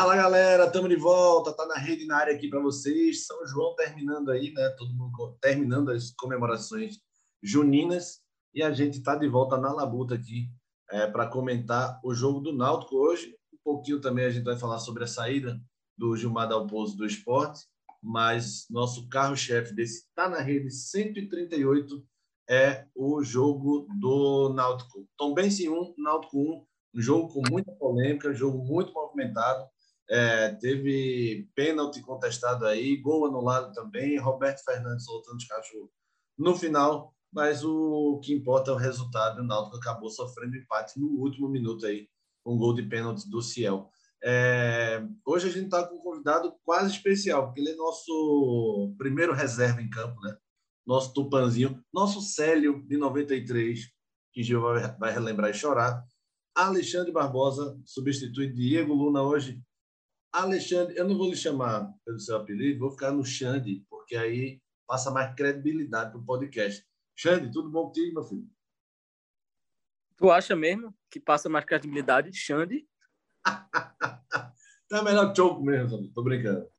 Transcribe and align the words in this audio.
Fala 0.00 0.16
galera, 0.16 0.64
estamos 0.64 0.88
de 0.88 0.96
volta, 0.96 1.52
tá 1.52 1.66
na 1.66 1.74
rede 1.74 2.06
na 2.06 2.16
área 2.16 2.34
aqui 2.34 2.48
para 2.48 2.58
vocês. 2.58 3.26
São 3.26 3.46
João 3.46 3.76
terminando 3.76 4.30
aí, 4.30 4.50
né? 4.50 4.70
Todo 4.70 4.94
mundo 4.94 5.36
terminando 5.42 5.90
as 5.90 6.10
comemorações 6.12 6.96
juninas 7.42 8.22
e 8.54 8.62
a 8.62 8.72
gente 8.72 8.96
está 8.96 9.14
de 9.14 9.28
volta 9.28 9.58
na 9.58 9.70
labuta 9.70 10.14
aqui 10.14 10.48
é, 10.90 11.06
para 11.06 11.28
comentar 11.28 12.00
o 12.02 12.14
jogo 12.14 12.40
do 12.40 12.50
Náutico 12.50 12.96
hoje. 12.96 13.36
Um 13.52 13.58
pouquinho 13.62 14.00
também 14.00 14.24
a 14.24 14.30
gente 14.30 14.44
vai 14.44 14.56
falar 14.56 14.78
sobre 14.78 15.04
a 15.04 15.06
saída 15.06 15.60
do 15.98 16.16
Gilmar 16.16 16.48
Dalpozo 16.48 16.96
do 16.96 17.04
esporte, 17.04 17.66
mas 18.02 18.64
nosso 18.70 19.06
carro-chefe 19.06 19.74
desse 19.74 20.06
tá 20.14 20.30
na 20.30 20.40
rede 20.40 20.70
138 20.70 22.02
é 22.48 22.86
o 22.96 23.22
jogo 23.22 23.86
do 24.00 24.50
Náutico. 24.54 25.06
Tombense 25.18 25.68
1, 25.68 25.94
Náutico 25.98 26.38
1, 26.38 26.66
um 26.94 27.00
jogo 27.02 27.28
com 27.34 27.42
muita 27.50 27.70
polêmica, 27.72 28.30
um 28.30 28.34
jogo 28.34 28.64
muito 28.64 28.94
movimentado. 28.94 29.68
É, 30.10 30.54
teve 30.56 31.48
pênalti 31.54 32.00
contestado 32.00 32.66
aí, 32.66 32.96
gol 32.96 33.26
anulado 33.26 33.72
também, 33.72 34.18
Roberto 34.18 34.64
Fernandes 34.64 35.04
soltando 35.04 35.36
os 35.36 35.46
cachorros 35.46 35.90
no 36.36 36.56
final, 36.56 37.14
mas 37.32 37.62
o 37.62 38.18
que 38.24 38.32
importa 38.32 38.70
é 38.70 38.74
o 38.74 38.78
resultado. 38.78 39.40
O 39.40 39.44
Náutico 39.44 39.76
acabou 39.76 40.10
sofrendo 40.10 40.56
empate 40.56 40.98
no 40.98 41.06
último 41.06 41.48
minuto 41.48 41.86
aí, 41.86 42.08
com 42.42 42.54
um 42.54 42.58
gol 42.58 42.74
de 42.74 42.82
pênalti 42.82 43.28
do 43.28 43.42
Ciel. 43.42 43.88
É, 44.24 45.06
hoje 45.24 45.48
a 45.48 45.52
gente 45.52 45.66
está 45.66 45.86
com 45.86 45.96
um 45.96 46.02
convidado 46.02 46.54
quase 46.64 46.92
especial, 46.92 47.46
porque 47.46 47.60
ele 47.60 47.70
é 47.70 47.76
nosso 47.76 48.94
primeiro 48.98 49.32
reserva 49.32 49.80
em 49.80 49.88
campo, 49.88 50.20
né? 50.22 50.36
Nosso 50.86 51.12
Tupanzinho, 51.12 51.80
nosso 51.92 52.20
Célio 52.20 52.84
de 52.86 52.96
93, 52.96 53.80
que 54.32 54.42
Gil 54.42 54.60
vai, 54.60 54.96
vai 54.96 55.12
relembrar 55.12 55.50
e 55.50 55.54
chorar. 55.54 56.02
Alexandre 56.54 57.12
Barbosa 57.12 57.78
substitui 57.84 58.52
Diego 58.52 58.92
Luna 58.92 59.22
hoje. 59.22 59.62
Alexandre, 60.32 60.96
eu 60.96 61.06
não 61.06 61.16
vou 61.16 61.28
lhe 61.28 61.36
chamar 61.36 61.92
pelo 62.04 62.20
seu 62.20 62.36
apelido, 62.36 62.78
vou 62.78 62.90
ficar 62.90 63.10
no 63.10 63.24
Xande, 63.24 63.84
porque 63.90 64.16
aí 64.16 64.62
passa 64.86 65.10
mais 65.10 65.34
credibilidade 65.34 66.12
para 66.12 66.20
o 66.20 66.24
podcast. 66.24 66.86
Xande, 67.16 67.50
tudo 67.52 67.70
bom 67.70 67.86
contigo, 67.86 68.14
meu 68.14 68.24
filho? 68.24 68.48
Tu 70.16 70.30
acha 70.30 70.54
mesmo 70.54 70.94
que 71.10 71.18
passa 71.18 71.48
mais 71.48 71.64
credibilidade, 71.64 72.32
Xande? 72.32 72.86
tá 74.88 75.02
melhor 75.02 75.34
choco 75.34 75.62
mesmo, 75.62 76.12
tô 76.12 76.22
brincando. 76.22 76.70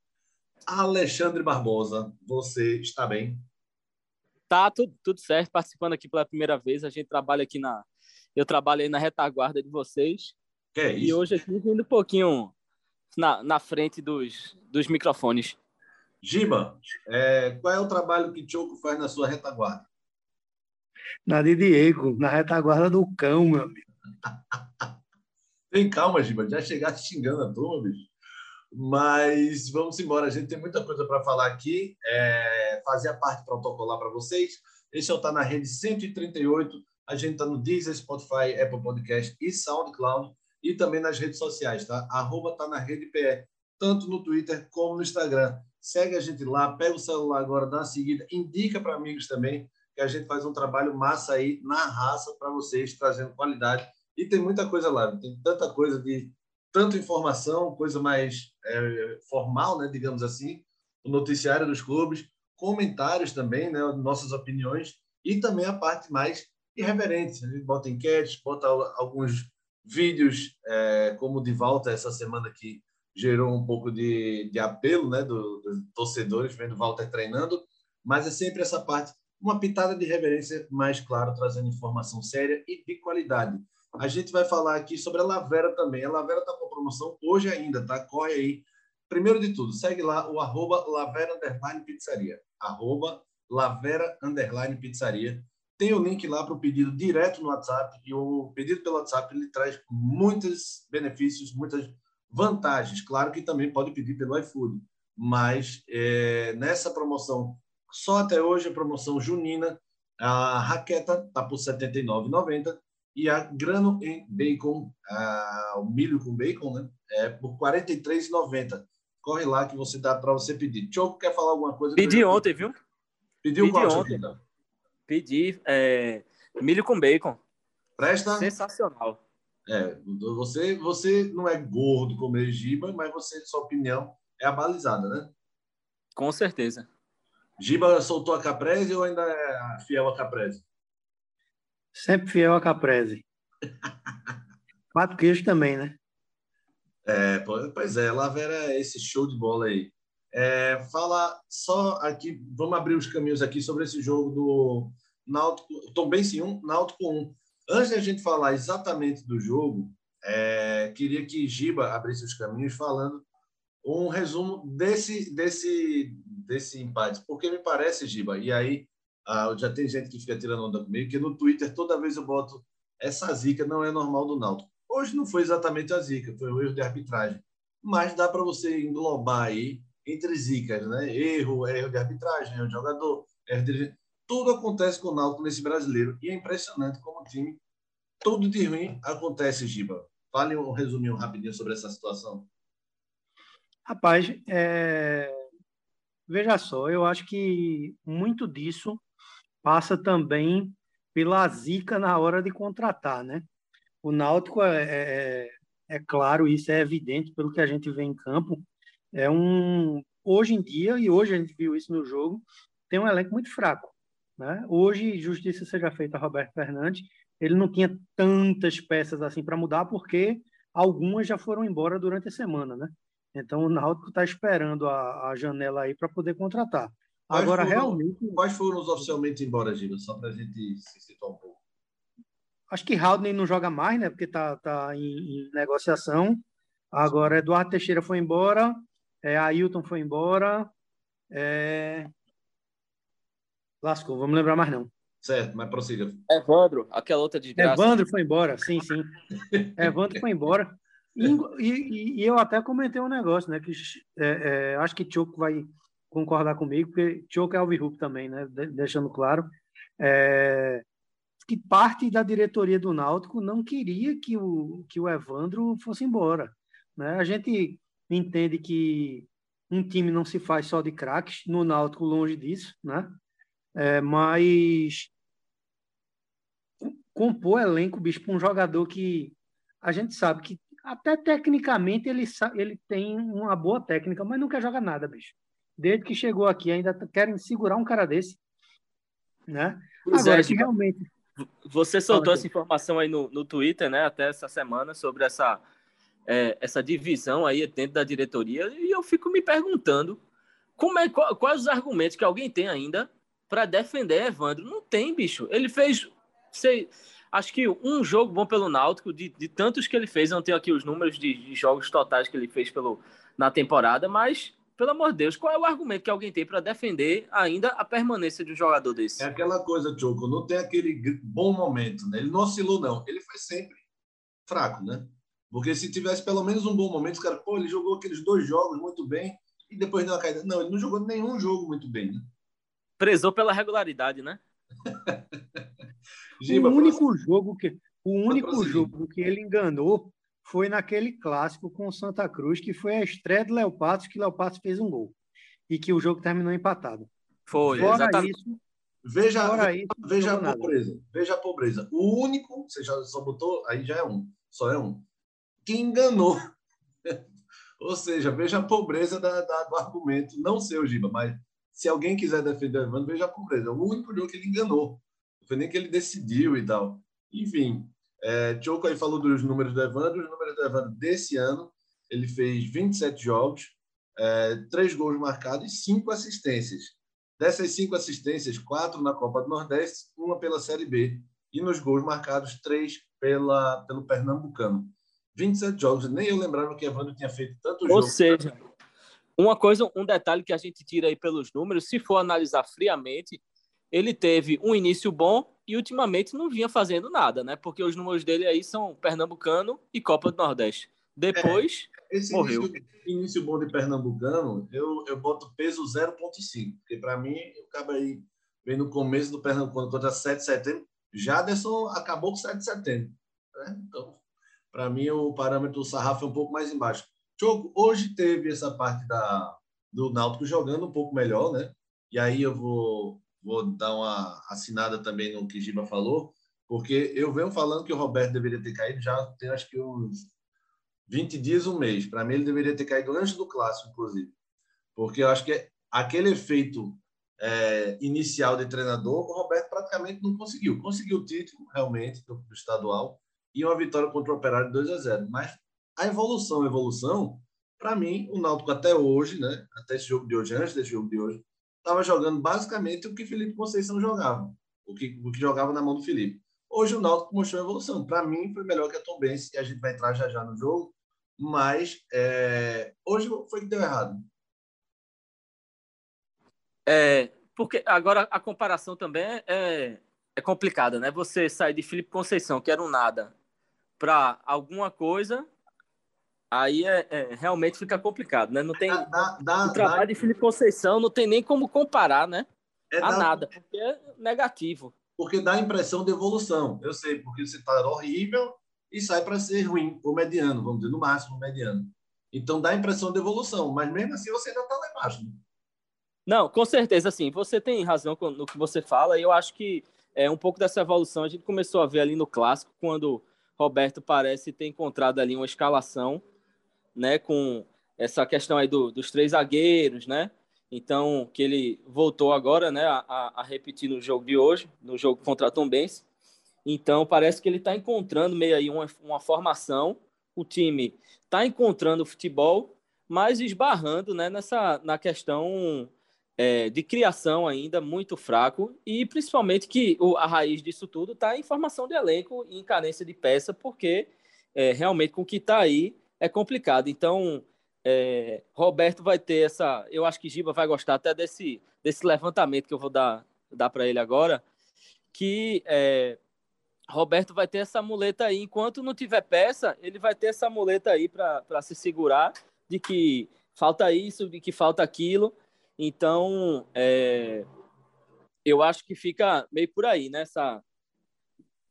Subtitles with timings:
[0.66, 3.38] Alexandre Barbosa, você está bem?
[4.48, 6.84] Tá, tudo, tudo certo, participando aqui pela primeira vez.
[6.84, 7.84] A gente trabalha aqui na.
[8.34, 10.34] Eu trabalhei na retaguarda de vocês.
[10.72, 11.04] Que é isso?
[11.06, 12.54] E hoje aqui vindo um pouquinho
[13.16, 15.56] na, na frente dos, dos microfones.
[16.22, 19.84] Giba, é, qual é o trabalho que Choco faz na sua retaguarda?
[21.26, 23.92] Na de Diego, na retaguarda do cão, meu amigo.
[25.70, 28.12] Tem calma, Giba, já chegaste xingando a turma, bicho.
[28.74, 31.96] Mas vamos embora, a gente tem muita coisa para falar aqui.
[32.06, 34.60] É, fazer a parte protocolar para vocês.
[34.92, 36.82] Esse é o Tá na Rede 138.
[37.06, 40.34] A gente está no Deezer, Spotify, Apple Podcast e SoundCloud.
[40.62, 42.06] E também nas redes sociais, tá?
[42.10, 43.44] Arroba Tá na Rede PE,
[43.78, 45.58] tanto no Twitter como no Instagram.
[45.80, 49.68] Segue a gente lá, pega o celular agora, dá uma seguida, indica para amigos também,
[49.94, 54.28] que a gente faz um trabalho massa aí na raça para vocês, trazendo qualidade e
[54.28, 56.30] tem muita coisa lá, tem tanta coisa de
[56.72, 60.62] tanta informação, coisa mais é, formal, né, digamos assim,
[61.04, 62.26] o noticiário dos clubes,
[62.56, 64.94] comentários também, né, nossas opiniões
[65.24, 67.44] e também a parte mais irreverente.
[67.44, 68.66] A gente bota enquetes, bota
[68.96, 69.50] alguns
[69.84, 72.80] vídeos, é, como de volta essa semana que
[73.14, 77.62] gerou um pouco de, de apelo, né, do, dos torcedores vendo Walter treinando,
[78.04, 82.82] mas é sempre essa parte, uma pitada de reverência, mais claro, trazendo informação séria e
[82.84, 83.58] de qualidade.
[83.98, 86.04] A gente vai falar aqui sobre a Lavera também.
[86.04, 88.02] A Lavera está com promoção hoje ainda, tá?
[88.06, 88.62] Corre aí.
[89.08, 92.40] Primeiro de tudo, segue lá o arroba Lavera Underline Pizzaria.
[92.58, 95.44] Arroba Lavera Underline Pizzaria.
[95.82, 97.98] Tem o link lá para o pedido direto no WhatsApp.
[98.06, 101.92] E o pedido pelo WhatsApp ele traz muitos benefícios, muitas
[102.30, 103.00] vantagens.
[103.00, 104.80] Claro que também pode pedir pelo iFood.
[105.16, 107.56] Mas é, nessa promoção,
[107.90, 109.76] só até hoje, a promoção junina,
[110.20, 112.78] a raqueta está por R$ 79,90
[113.16, 116.88] e a grano em bacon, a, o milho com bacon, né?
[117.10, 118.84] É por R$ 43,90.
[119.20, 120.88] Corre lá que você dá para você pedir.
[120.94, 121.96] Choco, quer falar alguma coisa?
[121.96, 122.72] Pedi ontem, viu?
[123.42, 124.20] Pediu Pedi qual, ontem.
[125.12, 126.24] Pedi é,
[126.62, 127.38] milho com bacon.
[127.98, 128.38] Presta?
[128.38, 129.22] Sensacional.
[129.68, 129.98] É,
[130.36, 135.30] você, você não é gordo como Giba, mas você, sua opinião é abalizada, né?
[136.14, 136.88] Com certeza.
[137.60, 140.64] Giba soltou a Caprese ou ainda é fiel a Caprese?
[141.92, 143.22] Sempre fiel a Caprese.
[144.94, 145.94] Quatro queijos também, né?
[147.06, 149.92] É, pois é, Lavera é esse show de bola aí.
[150.34, 154.92] É, fala só aqui, vamos abrir os caminhos aqui sobre esse jogo do
[155.26, 157.34] Náutico, Tombense 1, Náutico 1.
[157.70, 159.90] Antes de a gente falar exatamente do jogo,
[160.24, 163.24] é, queria que Giba abrisse os caminhos falando
[163.84, 167.22] um resumo desse, desse, desse empate.
[167.26, 168.86] Porque me parece, Giba, e aí
[169.26, 172.26] ah, já tem gente que fica tirando onda comigo, que no Twitter toda vez eu
[172.26, 172.64] boto
[173.00, 174.70] essa zica não é normal do Náutico.
[174.88, 177.42] Hoje não foi exatamente a zica, foi um erro de arbitragem.
[177.82, 181.14] Mas dá para você englobar aí entre zicas, né?
[181.14, 183.94] Erro, erro de arbitragem, erro de jogador, erro de...
[184.32, 186.16] Tudo acontece com o Náutico nesse brasileiro.
[186.22, 187.58] E é impressionante como o time,
[188.18, 190.08] tudo de ruim acontece, Giba.
[190.32, 192.48] Fale um resuminho rapidinho sobre essa situação.
[193.84, 195.30] Rapaz, é...
[196.26, 198.98] veja só, eu acho que muito disso
[199.62, 200.74] passa também
[201.12, 203.42] pela zica na hora de contratar, né?
[204.02, 205.50] O Náutico é, é,
[205.90, 208.58] é, claro, isso é evidente pelo que a gente vê em campo.
[209.12, 212.42] É um hoje em dia e hoje a gente viu isso no jogo
[212.92, 213.90] tem um elenco muito fraco,
[214.38, 214.64] né?
[214.68, 217.02] Hoje justiça seja feita a Roberto Fernandes,
[217.40, 220.40] ele não tinha tantas peças assim para mudar porque
[220.72, 222.88] algumas já foram embora durante a semana, né?
[223.34, 226.90] Então o Náutico está esperando a, a, janela aí para poder contratar.
[227.26, 228.32] Quais Agora, foram, realmente.
[228.34, 229.98] Quais foram os oficialmente embora, Gila?
[229.98, 231.60] Só para a gente se situar um pouco.
[232.70, 234.10] Acho que Haldane não joga mais, né?
[234.10, 236.36] Porque está tá em, em, negociação.
[236.90, 238.74] Agora, Eduardo Teixeira foi embora,
[239.22, 240.70] é, Ailton foi embora.
[241.30, 242.06] É...
[243.82, 244.90] Lascou, vamos lembrar mais não.
[245.20, 246.12] Certo, mas prossiga.
[246.30, 247.80] Evandro, aquela outra de graça.
[247.80, 249.04] Evandro foi embora, sim, sim.
[249.78, 250.76] Evandro foi embora.
[251.14, 251.26] E,
[251.58, 253.60] e, e, eu até comentei um negócio, né?
[253.60, 253.72] Que
[254.18, 255.64] é, é, acho que Choco vai
[256.10, 258.46] concordar comigo, porque Choco é Alvirrup também, né?
[258.46, 259.48] De, deixando claro.
[260.00, 260.82] É,
[261.46, 266.50] que parte da diretoria do Náutico não queria que o, que o Evandro fosse embora.
[266.96, 267.16] Né?
[267.16, 267.78] A gente
[268.10, 269.24] entende que
[269.70, 273.08] um time não se faz só de craques, no Náutico longe disso, né?
[273.74, 275.10] É, mas
[277.14, 279.32] compor elenco, bicho, para um jogador que
[279.80, 282.24] a gente sabe que até tecnicamente ele,
[282.54, 285.34] ele tem uma boa técnica, mas nunca joga nada, bicho.
[285.76, 288.36] Desde que chegou aqui, ainda querem segurar um cara desse,
[289.46, 289.80] né?
[290.04, 291.10] Pois Agora, é, que realmente...
[291.64, 295.60] Você soltou essa informação aí no, no Twitter, né, até essa semana, sobre essa,
[296.26, 300.20] é, essa divisão aí dentro da diretoria, e eu fico me perguntando
[300.76, 303.10] como é, quais os argumentos que alguém tem ainda
[303.52, 304.64] para defender Evandro.
[304.64, 305.46] Não tem, bicho.
[305.50, 306.08] Ele fez
[306.50, 306.88] sei,
[307.30, 310.42] acho que um jogo bom pelo Náutico, de, de tantos que ele fez, eu não
[310.42, 312.98] tenho aqui os números de, de, jogos totais que ele fez pelo,
[313.36, 316.60] na temporada, mas, pelo amor de Deus, qual é o argumento que alguém tem para
[316.60, 319.22] defender ainda a permanência de um jogador desse?
[319.22, 322.20] É aquela coisa, Choco, não tem aquele bom momento, né?
[322.20, 323.04] Ele não oscilou, não.
[323.06, 323.76] Ele foi sempre
[324.48, 325.06] fraco, né?
[325.50, 328.46] Porque se tivesse pelo menos um bom momento, os caras, pô, ele jogou aqueles dois
[328.46, 329.36] jogos muito bem
[329.70, 330.42] e depois deu uma caída.
[330.42, 332.22] Não, ele não jogou nenhum jogo muito bem, né?
[333.02, 334.38] Prezou pela regularidade, né?
[336.40, 337.16] Giba, o único próximo.
[337.16, 340.14] jogo que o único jogo que ele enganou
[340.44, 344.20] foi naquele clássico com o Santa Cruz, que foi a estreia do Léo Patos, que
[344.20, 345.12] Léo Patos fez um gol.
[345.68, 347.10] E que o jogo terminou empatado.
[347.44, 348.38] Foi, Fora exatamente.
[348.38, 348.60] Isso,
[349.04, 350.90] veja, Fora isso, veja a pobreza.
[350.92, 351.04] Nada.
[351.12, 351.88] Veja a pobreza.
[351.90, 355.02] O único, você já só botou, aí já é um, só é um,
[355.66, 356.38] que enganou.
[357.80, 360.40] Ou seja, veja a pobreza da, da, do argumento.
[360.40, 361.36] Não seu, Giba, mas
[361.72, 363.70] se alguém quiser defender o Evandro, veja a pobreza.
[363.70, 365.00] O único jogo que ele enganou.
[365.40, 367.00] Não foi nem que ele decidiu e tal.
[367.32, 367.88] Enfim,
[368.22, 370.22] é, Choco aí falou dos números do Evandro.
[370.22, 371.72] Os números do Evandro desse ano,
[372.10, 373.70] ele fez 27 jogos,
[374.18, 376.82] é, 3 gols marcados e 5 assistências.
[377.40, 381.20] Dessas 5 assistências, 4 na Copa do Nordeste, uma pela Série B.
[381.52, 384.86] E nos gols marcados, 3 pela, pelo Pernambucano.
[385.34, 386.08] 27 jogos.
[386.08, 387.94] Nem eu lembrava que Evandro tinha feito tanto jogo.
[387.94, 388.56] Ou seja,
[389.42, 393.40] uma coisa, um detalhe que a gente tira aí pelos números, se for analisar friamente,
[393.90, 397.56] ele teve um início bom e ultimamente não vinha fazendo nada, né?
[397.56, 400.90] Porque os números dele aí são Pernambucano e Copa do Nordeste.
[401.16, 402.62] Depois, é, esse morreu.
[402.62, 407.92] Início, início, bom de Pernambucano, eu, eu boto peso 0,5, porque para mim, o cara
[407.92, 408.22] aí
[408.64, 413.12] vem no começo do Pernambucano contra 7 de setembro, Jaderson acabou com 7 de setembro.
[413.54, 413.82] Né?
[413.86, 414.16] Então,
[414.72, 417.06] para mim, o parâmetro do sarrafo é um pouco mais embaixo.
[417.42, 419.58] Choco, hoje teve essa parte da,
[419.92, 421.72] do Náutico jogando um pouco melhor, né?
[422.12, 426.32] E aí eu vou vou dar uma assinada também no que Giba falou,
[426.68, 430.30] porque eu venho falando que o Roberto deveria ter caído já tem acho que uns
[431.08, 432.06] 20 dias, um mês.
[432.06, 434.30] Para mim, ele deveria ter caído antes do clássico, inclusive.
[434.94, 436.96] Porque eu acho que aquele efeito
[437.40, 440.80] é, inicial de treinador, o Roberto praticamente não conseguiu.
[440.80, 443.20] Conseguiu o título, realmente, do, estadual,
[443.52, 445.26] e uma vitória contra o Operário de 2 a 0.
[445.28, 445.58] Mas
[445.96, 447.40] a evolução, a evolução,
[447.78, 451.08] para mim, o Náutico até hoje, né, até esse jogo de hoje, antes desse jogo
[451.08, 451.44] de hoje,
[451.78, 454.52] estava jogando basicamente o que Felipe Conceição jogava,
[454.86, 456.40] o que, o que jogava na mão do Felipe.
[456.70, 458.06] Hoje o Náutico mostrou evolução.
[458.06, 460.42] Para mim, foi melhor que a Tom Benz, e a gente vai entrar já já
[460.44, 460.94] no jogo,
[461.38, 464.16] mas é, hoje foi que deu errado.
[466.88, 470.00] É, porque agora a comparação também é,
[470.34, 471.10] é complicada, né?
[471.10, 473.36] Você sai de Felipe Conceição, que era um nada,
[473.98, 475.46] para alguma coisa
[476.52, 478.62] aí é, é, realmente fica complicado, né?
[478.62, 482.28] Não tem dá, dá, o trabalho dá, de Felipe Conceição não tem nem como comparar,
[482.28, 482.46] né?
[482.92, 484.94] É, a nada, porque é negativo.
[485.16, 486.78] Porque dá a impressão de evolução.
[486.82, 488.52] Eu sei, porque você está horrível
[488.92, 491.86] e sai para ser ruim, ou mediano, vamos dizer, no máximo mediano.
[492.30, 495.24] Então dá a impressão de evolução, mas mesmo assim você ainda está lá embaixo.
[495.24, 495.30] Né?
[496.26, 499.82] Não, com certeza, assim, você tem razão no que você fala, e eu acho que
[500.14, 503.22] é um pouco dessa evolução a gente começou a ver ali no clássico, quando
[503.58, 506.22] Roberto parece ter encontrado ali uma escalação
[506.94, 507.64] né, com
[507.96, 510.30] essa questão aí do, dos três zagueiros, né?
[510.70, 515.22] Então, que ele voltou agora, né, a, a repetir no jogo de hoje, no jogo
[515.22, 516.04] contra a Tom Benz.
[516.64, 519.98] Então, parece que ele está encontrando meio aí uma, uma formação,
[520.34, 522.74] o time está encontrando o futebol,
[523.06, 525.88] mas esbarrando né, nessa, na questão
[526.36, 531.36] é, de criação ainda muito fraco e principalmente que o, a raiz disso tudo está
[531.36, 534.08] em formação de elenco e em carência de peça, porque
[534.54, 536.86] é, realmente com o que está aí é complicado.
[536.86, 537.44] Então,
[537.84, 539.84] é, Roberto vai ter essa.
[539.90, 543.68] Eu acho que Giba vai gostar até desse, desse levantamento que eu vou dar, dar
[543.68, 544.40] para ele agora,
[545.12, 546.16] que é,
[546.88, 548.40] Roberto vai ter essa muleta aí.
[548.40, 552.32] Enquanto não tiver peça, ele vai ter essa muleta aí para se segurar
[552.70, 555.34] de que falta isso, de que falta aquilo.
[555.76, 557.44] Então, é,
[558.44, 560.62] eu acho que fica meio por aí, nessa,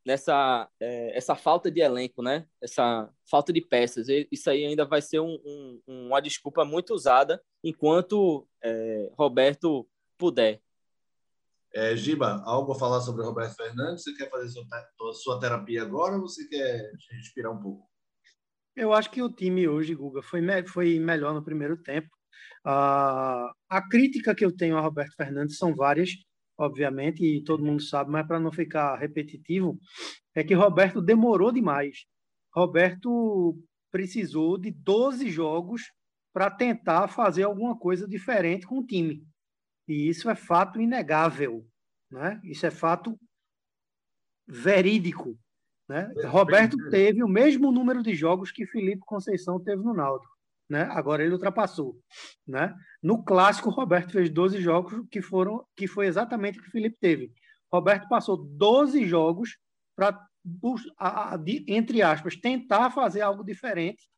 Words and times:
nessa 0.05 0.70
é, 0.79 1.17
essa 1.17 1.36
falta 1.36 1.70
de 1.72 1.81
elenco, 1.81 2.22
né? 2.22 2.46
Essa 2.62 3.10
falta 3.29 3.53
de 3.53 3.62
peças. 3.62 4.08
Isso 4.31 4.50
aí 4.50 4.65
ainda 4.65 4.86
vai 4.86 5.01
ser 5.01 5.20
um, 5.20 5.39
um, 5.46 6.08
uma 6.08 6.22
desculpa 6.22 6.65
muito 6.65 6.93
usada 6.93 7.41
enquanto 7.63 8.48
é, 8.63 9.12
Roberto 9.17 9.88
puder. 10.17 10.62
É, 11.74 11.96
Giba, 11.96 12.41
algo 12.46 12.74
a 12.74 12.79
falar 12.79 13.00
sobre 13.00 13.22
o 13.22 13.25
Roberto 13.25 13.55
Fernandes? 13.55 14.03
Você 14.03 14.13
quer 14.13 14.29
fazer 14.29 14.50
sua, 14.50 15.13
sua 15.13 15.39
terapia 15.39 15.81
agora 15.81 16.15
ou 16.15 16.22
você 16.22 16.46
quer 16.48 16.91
respirar 17.12 17.51
um 17.51 17.62
pouco? 17.62 17.89
Eu 18.75 18.93
acho 18.93 19.10
que 19.10 19.22
o 19.22 19.31
time 19.31 19.67
hoje, 19.67 19.96
Guga, 19.96 20.22
foi, 20.22 20.41
me 20.41 20.65
foi 20.67 21.00
melhor 21.00 21.34
no 21.34 21.43
primeiro 21.43 21.77
tempo. 21.77 22.10
Uh, 22.65 23.51
a 23.70 23.81
crítica 23.89 24.36
que 24.36 24.46
eu 24.46 24.55
tenho 24.55 24.77
a 24.77 24.81
Roberto 24.81 25.15
Fernandes 25.15 25.58
são 25.58 25.75
várias, 25.75 26.10
obviamente, 26.62 27.24
e 27.24 27.44
todo 27.44 27.65
mundo 27.65 27.82
sabe, 27.82 28.12
mas 28.12 28.25
para 28.25 28.39
não 28.39 28.51
ficar 28.51 28.96
repetitivo, 28.96 29.80
é 30.36 30.44
que 30.44 30.53
Roberto 30.53 31.01
demorou 31.01 31.51
demais. 31.51 32.06
Roberto 32.53 33.58
precisou 33.91 34.58
de 34.58 34.72
12 34.72 35.30
jogos 35.30 35.91
para 36.34 36.50
tentar 36.50 37.08
fazer 37.08 37.44
alguma 37.44 37.77
coisa 37.77 38.08
diferente 38.08 38.65
com 38.65 38.80
o 38.80 38.86
time. 38.86 39.25
E 39.88 40.08
isso 40.08 40.30
é 40.30 40.36
fato 40.36 40.80
inegável. 40.80 41.65
Né? 42.10 42.39
Isso 42.44 42.65
é 42.65 42.72
fato 42.72 43.18
verídico. 44.48 45.38
Né? 45.89 46.10
Roberto 46.25 46.77
teve 46.89 47.24
o 47.24 47.27
mesmo 47.27 47.72
número 47.72 48.01
de 48.01 48.15
jogos 48.15 48.51
que 48.51 48.65
Felipe 48.65 49.01
Conceição 49.01 49.60
teve 49.60 49.84
no 49.84 49.94
Naldo 49.94 50.25
né? 50.72 50.88
Agora 50.92 51.22
ele 51.22 51.34
ultrapassou, 51.34 52.00
né? 52.48 52.74
No 53.04 53.22
clássico, 53.22 53.70
Roberto 53.70 54.13
fez 54.13 54.30
12 54.30 54.62
jogos 54.62 55.06
que 55.12 55.22
foram 55.22 55.66
que 55.75 55.86
foi 55.86 56.08
exatamente 56.08 56.58
o 56.58 56.63
que 56.63 56.70
o 56.70 56.72
Felipe 56.72 56.96
teve. 56.98 57.34
Roberto 57.70 58.08
passou 58.08 58.38
12 58.38 59.06
jogos 59.06 59.58
para 59.94 60.18
entre 61.68 62.01
aspas 62.01 62.38
tentar 62.38 62.90
fazer 62.90 63.22
algo 63.22 63.44
diferente 63.44 64.10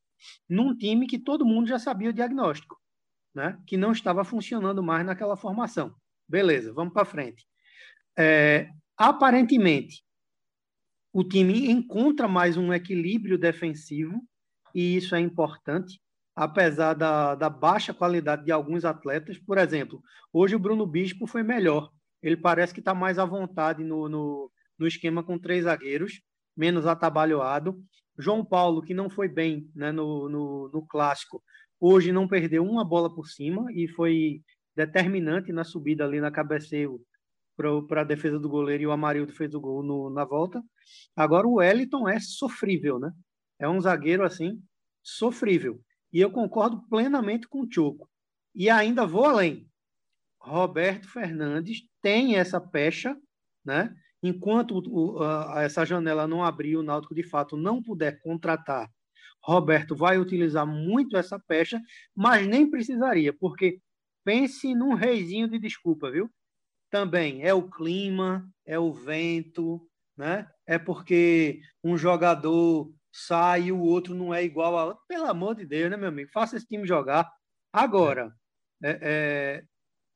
num 0.47 0.77
time 0.77 1.07
que 1.07 1.17
todo 1.17 1.45
mundo 1.45 1.67
já 1.67 1.79
sabia 1.79 2.11
o 2.11 2.13
diagnóstico, 2.13 2.79
né? 3.33 3.59
Que 3.65 3.75
não 3.75 3.91
estava 3.91 4.23
funcionando 4.23 4.83
mais 4.83 5.03
naquela 5.03 5.35
formação. 5.35 5.95
Beleza, 6.29 6.71
vamos 6.71 6.93
para 6.93 7.03
frente. 7.03 7.47
É, 8.17 8.69
aparentemente, 8.95 10.03
o 11.11 11.23
time 11.23 11.71
encontra 11.71 12.27
mais 12.27 12.57
um 12.57 12.71
equilíbrio 12.71 13.39
defensivo 13.39 14.21
e 14.73 14.95
isso 14.95 15.15
é 15.15 15.19
importante 15.19 15.99
apesar 16.35 16.93
da, 16.93 17.35
da 17.35 17.49
baixa 17.49 17.93
qualidade 17.93 18.45
de 18.45 18.51
alguns 18.51 18.85
atletas. 18.85 19.37
Por 19.37 19.57
exemplo, 19.57 20.01
hoje 20.31 20.55
o 20.55 20.59
Bruno 20.59 20.85
Bispo 20.85 21.27
foi 21.27 21.43
melhor. 21.43 21.91
Ele 22.21 22.37
parece 22.37 22.73
que 22.73 22.79
está 22.79 22.93
mais 22.93 23.19
à 23.19 23.25
vontade 23.25 23.83
no, 23.83 24.09
no, 24.09 24.51
no, 24.77 24.87
esquema 24.87 25.23
com 25.23 25.37
três 25.37 25.65
zagueiros, 25.65 26.21
menos 26.55 26.87
atabalhoado. 26.87 27.83
João 28.17 28.43
Paulo, 28.45 28.81
que 28.81 28.93
não 28.93 29.09
foi 29.09 29.27
bem 29.27 29.69
né, 29.75 29.91
no, 29.91 30.29
no, 30.29 30.69
no 30.73 30.85
clássico, 30.87 31.43
hoje 31.79 32.11
não 32.11 32.27
perdeu 32.27 32.63
uma 32.63 32.85
bola 32.85 33.13
por 33.13 33.27
cima 33.27 33.65
e 33.73 33.87
foi 33.87 34.41
determinante 34.75 35.51
na 35.51 35.63
subida 35.63 36.05
ali 36.05 36.19
na 36.19 36.31
cabeceio 36.31 37.01
para 37.87 38.01
a 38.01 38.05
defesa 38.05 38.39
do 38.39 38.49
goleiro 38.49 38.83
e 38.83 38.87
o 38.87 38.91
Amarildo 38.91 39.33
fez 39.33 39.53
o 39.53 39.59
gol 39.59 39.83
no, 39.83 40.09
na 40.09 40.25
volta. 40.25 40.63
Agora 41.15 41.47
o 41.47 41.55
Wellington 41.55 42.07
é 42.07 42.19
sofrível, 42.19 42.99
né? 42.99 43.11
É 43.59 43.69
um 43.69 43.79
zagueiro 43.79 44.23
assim 44.23 44.59
sofrível. 45.03 45.79
E 46.13 46.21
eu 46.21 46.31
concordo 46.31 46.81
plenamente 46.87 47.47
com 47.47 47.61
o 47.61 47.67
Choco. 47.69 48.07
E 48.53 48.69
ainda 48.69 49.05
vou 49.05 49.25
além. 49.25 49.67
Roberto 50.39 51.09
Fernandes 51.09 51.81
tem 52.01 52.35
essa 52.35 52.61
pecha, 52.61 53.17
né? 53.65 53.93
Enquanto 54.21 54.77
o, 54.77 55.21
a, 55.23 55.63
essa 55.63 55.83
janela 55.83 56.27
não 56.27 56.43
abrir, 56.43 56.77
o 56.77 56.83
Náutico 56.83 57.15
de 57.15 57.23
fato 57.23 57.57
não 57.57 57.81
puder 57.81 58.21
contratar, 58.21 58.89
Roberto 59.43 59.95
vai 59.95 60.17
utilizar 60.17 60.65
muito 60.65 61.17
essa 61.17 61.37
pecha, 61.37 61.81
mas 62.15 62.47
nem 62.47 62.69
precisaria, 62.69 63.33
porque 63.33 63.81
pense 64.23 64.73
num 64.73 64.93
reizinho 64.93 65.49
de 65.49 65.59
desculpa, 65.59 66.09
viu? 66.09 66.29
Também 66.89 67.43
é 67.43 67.53
o 67.53 67.69
clima, 67.69 68.49
é 68.65 68.79
o 68.79 68.93
vento, 68.93 69.85
né? 70.15 70.47
É 70.65 70.79
porque 70.79 71.59
um 71.83 71.97
jogador 71.97 72.89
sai 73.13 73.71
o 73.71 73.79
outro 73.79 74.15
não 74.15 74.33
é 74.33 74.43
igual 74.43 74.75
a 74.75 74.85
outro. 74.85 75.03
Pelo 75.07 75.27
amor 75.27 75.55
de 75.55 75.65
Deus, 75.65 75.91
né, 75.91 75.95
meu 75.95 76.09
amigo? 76.09 76.31
Faça 76.33 76.57
esse 76.57 76.65
time 76.65 76.87
jogar. 76.87 77.31
Agora, 77.71 78.33
é, 78.83 78.99
é, 79.01 79.63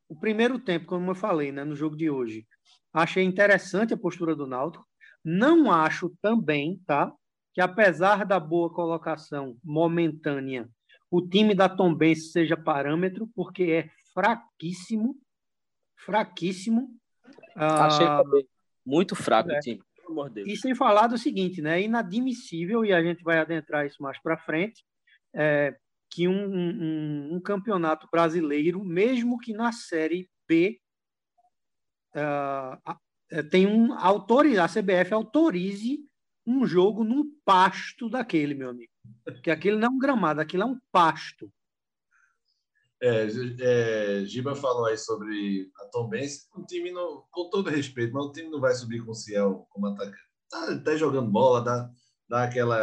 o 0.09 0.19
primeiro 0.19 0.57
tempo, 0.57 0.87
como 0.87 1.11
eu 1.11 1.15
falei, 1.15 1.51
né, 1.51 1.63
no 1.63 1.75
jogo 1.75 1.95
de 1.95 2.09
hoje, 2.09 2.47
achei 2.91 3.23
interessante 3.23 3.93
a 3.93 3.97
postura 3.97 4.35
do 4.35 4.47
Náutico. 4.47 4.85
Não 5.23 5.71
acho 5.71 6.11
também, 6.21 6.81
tá, 6.87 7.13
que 7.53 7.61
apesar 7.61 8.25
da 8.25 8.39
boa 8.39 8.73
colocação 8.73 9.55
momentânea, 9.63 10.67
o 11.09 11.21
time 11.21 11.53
da 11.53 11.69
Tombense 11.69 12.31
seja 12.31 12.57
parâmetro, 12.57 13.29
porque 13.35 13.63
é 13.63 13.89
fraquíssimo, 14.13 15.15
fraquíssimo. 15.95 16.89
Achei 17.55 18.05
ah, 18.05 18.23
muito 18.85 19.15
fraco 19.15 19.51
é. 19.51 19.57
o 19.57 19.59
time 19.59 19.86
amor 20.11 20.29
de 20.29 20.35
Deus. 20.35 20.47
E 20.47 20.57
sem 20.57 20.75
falar 20.75 21.07
do 21.07 21.17
seguinte, 21.17 21.61
né? 21.61 21.79
É 21.79 21.83
inadmissível, 21.83 22.83
e 22.85 22.93
a 22.93 23.01
gente 23.01 23.23
vai 23.23 23.39
adentrar 23.39 23.85
isso 23.85 24.01
mais 24.01 24.19
para 24.21 24.37
frente, 24.37 24.83
é, 25.33 25.75
que 26.09 26.27
um, 26.27 26.55
um, 26.55 27.35
um, 27.35 27.39
campeonato 27.39 28.07
brasileiro, 28.11 28.83
mesmo 28.83 29.37
que 29.37 29.53
na 29.53 29.71
Série 29.71 30.29
B, 30.47 30.79
uh, 32.15 33.43
tem 33.49 33.67
um 33.67 33.93
autoriza, 33.93 34.63
a 34.63 34.69
CBF 34.69 35.13
autorize 35.13 35.99
um 36.45 36.65
jogo 36.65 37.03
num 37.03 37.29
pasto 37.43 38.09
daquele, 38.09 38.53
meu 38.53 38.69
amigo. 38.69 38.91
Porque 39.23 39.51
aquele 39.51 39.77
não 39.77 39.87
é 39.87 39.91
um 39.91 39.99
gramado, 39.99 40.39
aquilo 40.39 40.63
é 40.63 40.65
um 40.65 40.79
pasto. 40.91 41.51
É, 43.01 43.27
é, 43.59 44.25
Giba 44.25 44.55
falou 44.55 44.85
aí 44.85 44.97
sobre 44.97 45.69
a 45.79 45.85
Tom 45.85 46.09
Benz. 46.09 46.47
O 46.55 46.65
time, 46.65 46.91
não, 46.91 47.23
com 47.31 47.49
todo 47.49 47.69
respeito, 47.69 48.13
mas 48.13 48.25
o 48.25 48.31
time 48.31 48.49
não 48.49 48.59
vai 48.59 48.73
subir 48.73 49.03
com 49.03 49.11
o 49.11 49.15
Ciel 49.15 49.67
como 49.69 49.87
atacante. 49.87 50.17
Tá, 50.49 50.79
tá 50.79 50.95
jogando 50.95 51.29
bola, 51.29 51.61
dá, 51.61 51.89
dá 52.29 52.43
aquela. 52.43 52.79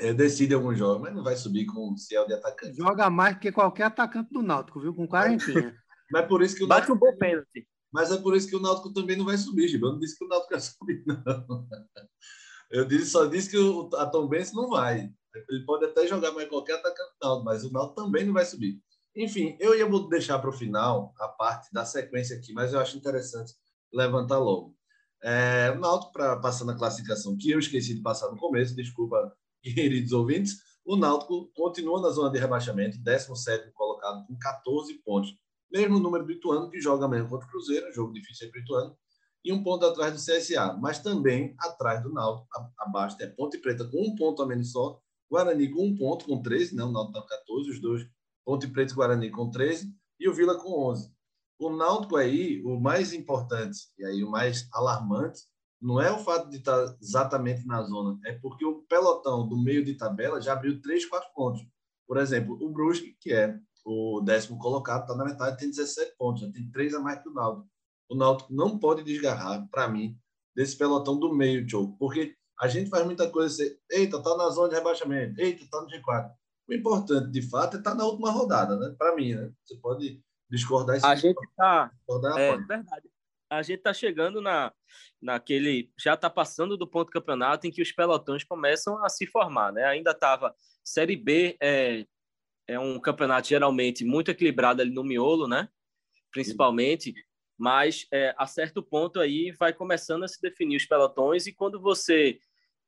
É, 0.00 0.12
decide 0.12 0.54
alguns 0.54 0.78
jogos, 0.78 1.02
mas 1.02 1.14
não 1.14 1.24
vai 1.24 1.36
subir 1.36 1.66
com 1.66 1.92
o 1.92 1.98
Ciel 1.98 2.26
de 2.26 2.34
atacante. 2.34 2.76
Joga 2.76 3.10
mais 3.10 3.38
que 3.38 3.52
qualquer 3.52 3.84
atacante 3.84 4.32
do 4.32 4.42
Náutico, 4.42 4.80
viu? 4.80 4.94
Com 4.94 5.06
quarentinha. 5.06 5.74
mas 6.10 6.26
por 6.26 6.42
isso 6.42 6.56
que 6.56 6.64
o 6.64 6.68
Bate 6.68 6.90
um 6.90 6.96
bom 6.96 7.14
pênalti. 7.16 7.68
Mas 7.92 8.12
é 8.12 8.18
por 8.18 8.36
isso 8.36 8.48
que 8.48 8.56
o 8.56 8.60
Náutico 8.60 8.92
também 8.92 9.16
não 9.16 9.24
vai 9.24 9.36
subir, 9.36 9.68
Giba. 9.68 9.88
Eu 9.88 9.92
não 9.92 9.98
disse 9.98 10.16
que 10.16 10.24
o 10.24 10.28
Náutico 10.28 10.50
vai 10.52 10.60
subir, 10.60 11.04
não. 11.06 11.68
Eu 12.70 12.84
disse, 12.84 13.10
só 13.10 13.26
disse 13.26 13.50
que 13.50 13.58
o, 13.58 13.88
a 13.94 14.06
Tom 14.06 14.28
Benz 14.28 14.52
não 14.52 14.68
vai. 14.68 15.10
Ele 15.48 15.64
pode 15.64 15.84
até 15.84 16.06
jogar 16.06 16.32
mais 16.32 16.48
qualquer 16.48 16.74
atacante 16.74 17.12
do 17.20 17.44
mas 17.44 17.64
o 17.64 17.72
Náutico 17.72 18.02
também 18.02 18.24
não 18.24 18.32
vai 18.32 18.44
subir. 18.44 18.80
Enfim, 19.16 19.56
eu 19.58 19.76
ia 19.76 19.86
deixar 20.08 20.38
para 20.38 20.50
o 20.50 20.52
final 20.52 21.12
a 21.18 21.28
parte 21.28 21.72
da 21.72 21.84
sequência 21.84 22.36
aqui, 22.36 22.52
mas 22.52 22.72
eu 22.72 22.80
acho 22.80 22.96
interessante 22.96 23.52
levantar 23.92 24.38
logo. 24.38 24.76
É, 25.22 25.72
o 25.76 25.80
Náutico, 25.80 26.12
pra, 26.12 26.36
passando 26.36 26.70
a 26.70 26.76
classificação, 26.76 27.36
que 27.36 27.50
eu 27.50 27.58
esqueci 27.58 27.94
de 27.94 28.02
passar 28.02 28.30
no 28.30 28.36
começo, 28.36 28.76
desculpa, 28.76 29.34
queridos 29.62 30.12
ouvintes, 30.12 30.58
o 30.84 30.96
Náutico 30.96 31.50
continua 31.54 32.00
na 32.00 32.10
zona 32.10 32.30
de 32.30 32.38
rebaixamento, 32.38 32.98
17 32.98 33.72
colocado 33.72 34.24
com 34.26 34.38
14 34.38 34.94
pontos. 35.04 35.34
Mesmo 35.70 35.98
número 35.98 36.24
do 36.24 36.32
Ituano, 36.32 36.70
que 36.70 36.80
joga 36.80 37.04
amanhã 37.04 37.28
contra 37.28 37.46
o 37.46 37.50
Cruzeiro, 37.50 37.92
jogo 37.92 38.12
difícil 38.12 38.50
para 38.50 38.60
o 38.60 38.62
Ituano, 38.62 38.96
e 39.44 39.52
um 39.52 39.62
ponto 39.62 39.84
atrás 39.84 40.14
do 40.14 40.18
CSA, 40.18 40.74
mas 40.80 40.98
também 40.98 41.54
atrás 41.58 42.02
do 42.02 42.12
Náutico, 42.12 42.48
abaixo, 42.78 43.16
é 43.20 43.26
Ponte 43.26 43.58
Preta 43.58 43.84
com 43.84 44.00
um 44.00 44.14
ponto 44.14 44.42
a 44.42 44.46
menos 44.46 44.72
só, 44.72 45.00
Guarani 45.30 45.70
com 45.70 45.86
um 45.86 45.96
ponto, 45.96 46.24
com 46.24 46.40
13, 46.40 46.74
né? 46.74 46.84
o 46.84 46.90
Náutico 46.90 47.18
está 47.18 47.36
com 47.36 47.44
14, 47.46 47.70
os 47.70 47.80
dois, 47.80 48.06
Ponte 48.44 48.66
Preta 48.68 48.92
e 48.92 48.96
Guarani 48.96 49.30
com 49.30 49.50
13, 49.50 49.92
e 50.18 50.28
o 50.28 50.32
Vila 50.32 50.58
com 50.58 50.70
11. 50.90 51.12
O 51.58 51.70
Náutico 51.70 52.16
aí, 52.16 52.62
o 52.64 52.78
mais 52.80 53.12
importante, 53.12 53.78
e 53.98 54.04
aí 54.04 54.22
o 54.24 54.30
mais 54.30 54.68
alarmante, 54.72 55.42
não 55.80 56.00
é 56.00 56.10
o 56.10 56.18
fato 56.18 56.48
de 56.48 56.56
estar 56.56 56.86
tá 56.86 56.96
exatamente 57.00 57.66
na 57.66 57.82
zona, 57.82 58.18
é 58.24 58.32
porque 58.32 58.64
o 58.64 58.82
pelotão 58.82 59.46
do 59.46 59.56
meio 59.56 59.84
de 59.84 59.94
tabela 59.94 60.40
já 60.40 60.52
abriu 60.52 60.80
3, 60.80 61.06
4 61.06 61.28
pontos. 61.34 61.66
Por 62.06 62.16
exemplo, 62.16 62.58
o 62.60 62.70
Brusque, 62.70 63.16
que 63.20 63.32
é 63.32 63.58
o 63.84 64.20
décimo 64.20 64.58
colocado, 64.58 65.02
está 65.02 65.14
na 65.14 65.24
metade, 65.24 65.58
tem 65.58 65.70
17 65.70 66.16
pontos, 66.16 66.42
já 66.42 66.50
tem 66.50 66.70
três 66.70 66.94
a 66.94 67.00
mais 67.00 67.22
que 67.22 67.28
o 67.28 67.32
Náutico. 67.32 67.68
O 68.08 68.14
Náutico 68.14 68.52
não 68.52 68.78
pode 68.78 69.02
desgarrar, 69.02 69.68
para 69.70 69.88
mim, 69.88 70.16
desse 70.54 70.76
pelotão 70.76 71.18
do 71.18 71.34
meio, 71.34 71.66
Tio, 71.66 71.96
porque 71.98 72.34
a 72.60 72.66
gente 72.66 72.90
faz 72.90 73.04
muita 73.04 73.30
coisa 73.30 73.62
assim, 73.62 73.76
eita, 73.90 74.22
tá 74.22 74.36
na 74.36 74.50
zona 74.50 74.68
de 74.68 74.74
rebaixamento, 74.74 75.40
eita, 75.40 75.64
tá 75.70 75.80
no 75.80 75.88
G4. 75.88 76.30
O 76.68 76.74
importante, 76.74 77.30
de 77.30 77.42
fato, 77.42 77.76
é 77.76 77.78
estar 77.78 77.92
tá 77.92 77.96
na 77.96 78.04
última 78.04 78.30
rodada, 78.30 78.76
né? 78.76 78.94
Para 78.98 79.14
mim, 79.16 79.34
né? 79.34 79.50
Você 79.64 79.76
pode 79.76 80.20
discordar. 80.50 80.98
A 81.02 81.14
gente 81.14 81.38
está... 81.42 81.90
É 82.36 82.56
verdade. 82.58 83.08
A 83.50 83.62
gente 83.62 83.78
está 83.78 83.94
chegando 83.94 84.42
na, 84.42 84.70
naquele... 85.22 85.90
Já 85.98 86.12
está 86.12 86.28
passando 86.28 86.76
do 86.76 86.86
ponto 86.86 87.06
do 87.06 87.12
campeonato 87.12 87.66
em 87.66 87.70
que 87.70 87.80
os 87.80 87.90
pelotões 87.90 88.44
começam 88.44 89.02
a 89.02 89.08
se 89.08 89.26
formar, 89.26 89.72
né? 89.72 89.84
Ainda 89.84 90.10
estava... 90.10 90.54
Série 90.84 91.16
B 91.16 91.56
é, 91.62 92.04
é 92.66 92.78
um 92.78 93.00
campeonato 93.00 93.48
geralmente 93.48 94.04
muito 94.04 94.30
equilibrado 94.30 94.82
ali 94.82 94.90
no 94.92 95.04
miolo, 95.04 95.48
né? 95.48 95.70
Principalmente. 96.30 97.14
Mas 97.56 98.06
é, 98.12 98.34
a 98.36 98.46
certo 98.46 98.82
ponto 98.82 99.18
aí 99.18 99.52
vai 99.58 99.72
começando 99.72 100.24
a 100.24 100.28
se 100.28 100.40
definir 100.40 100.76
os 100.76 100.84
pelotões 100.84 101.46
e 101.46 101.54
quando 101.54 101.80
você 101.80 102.38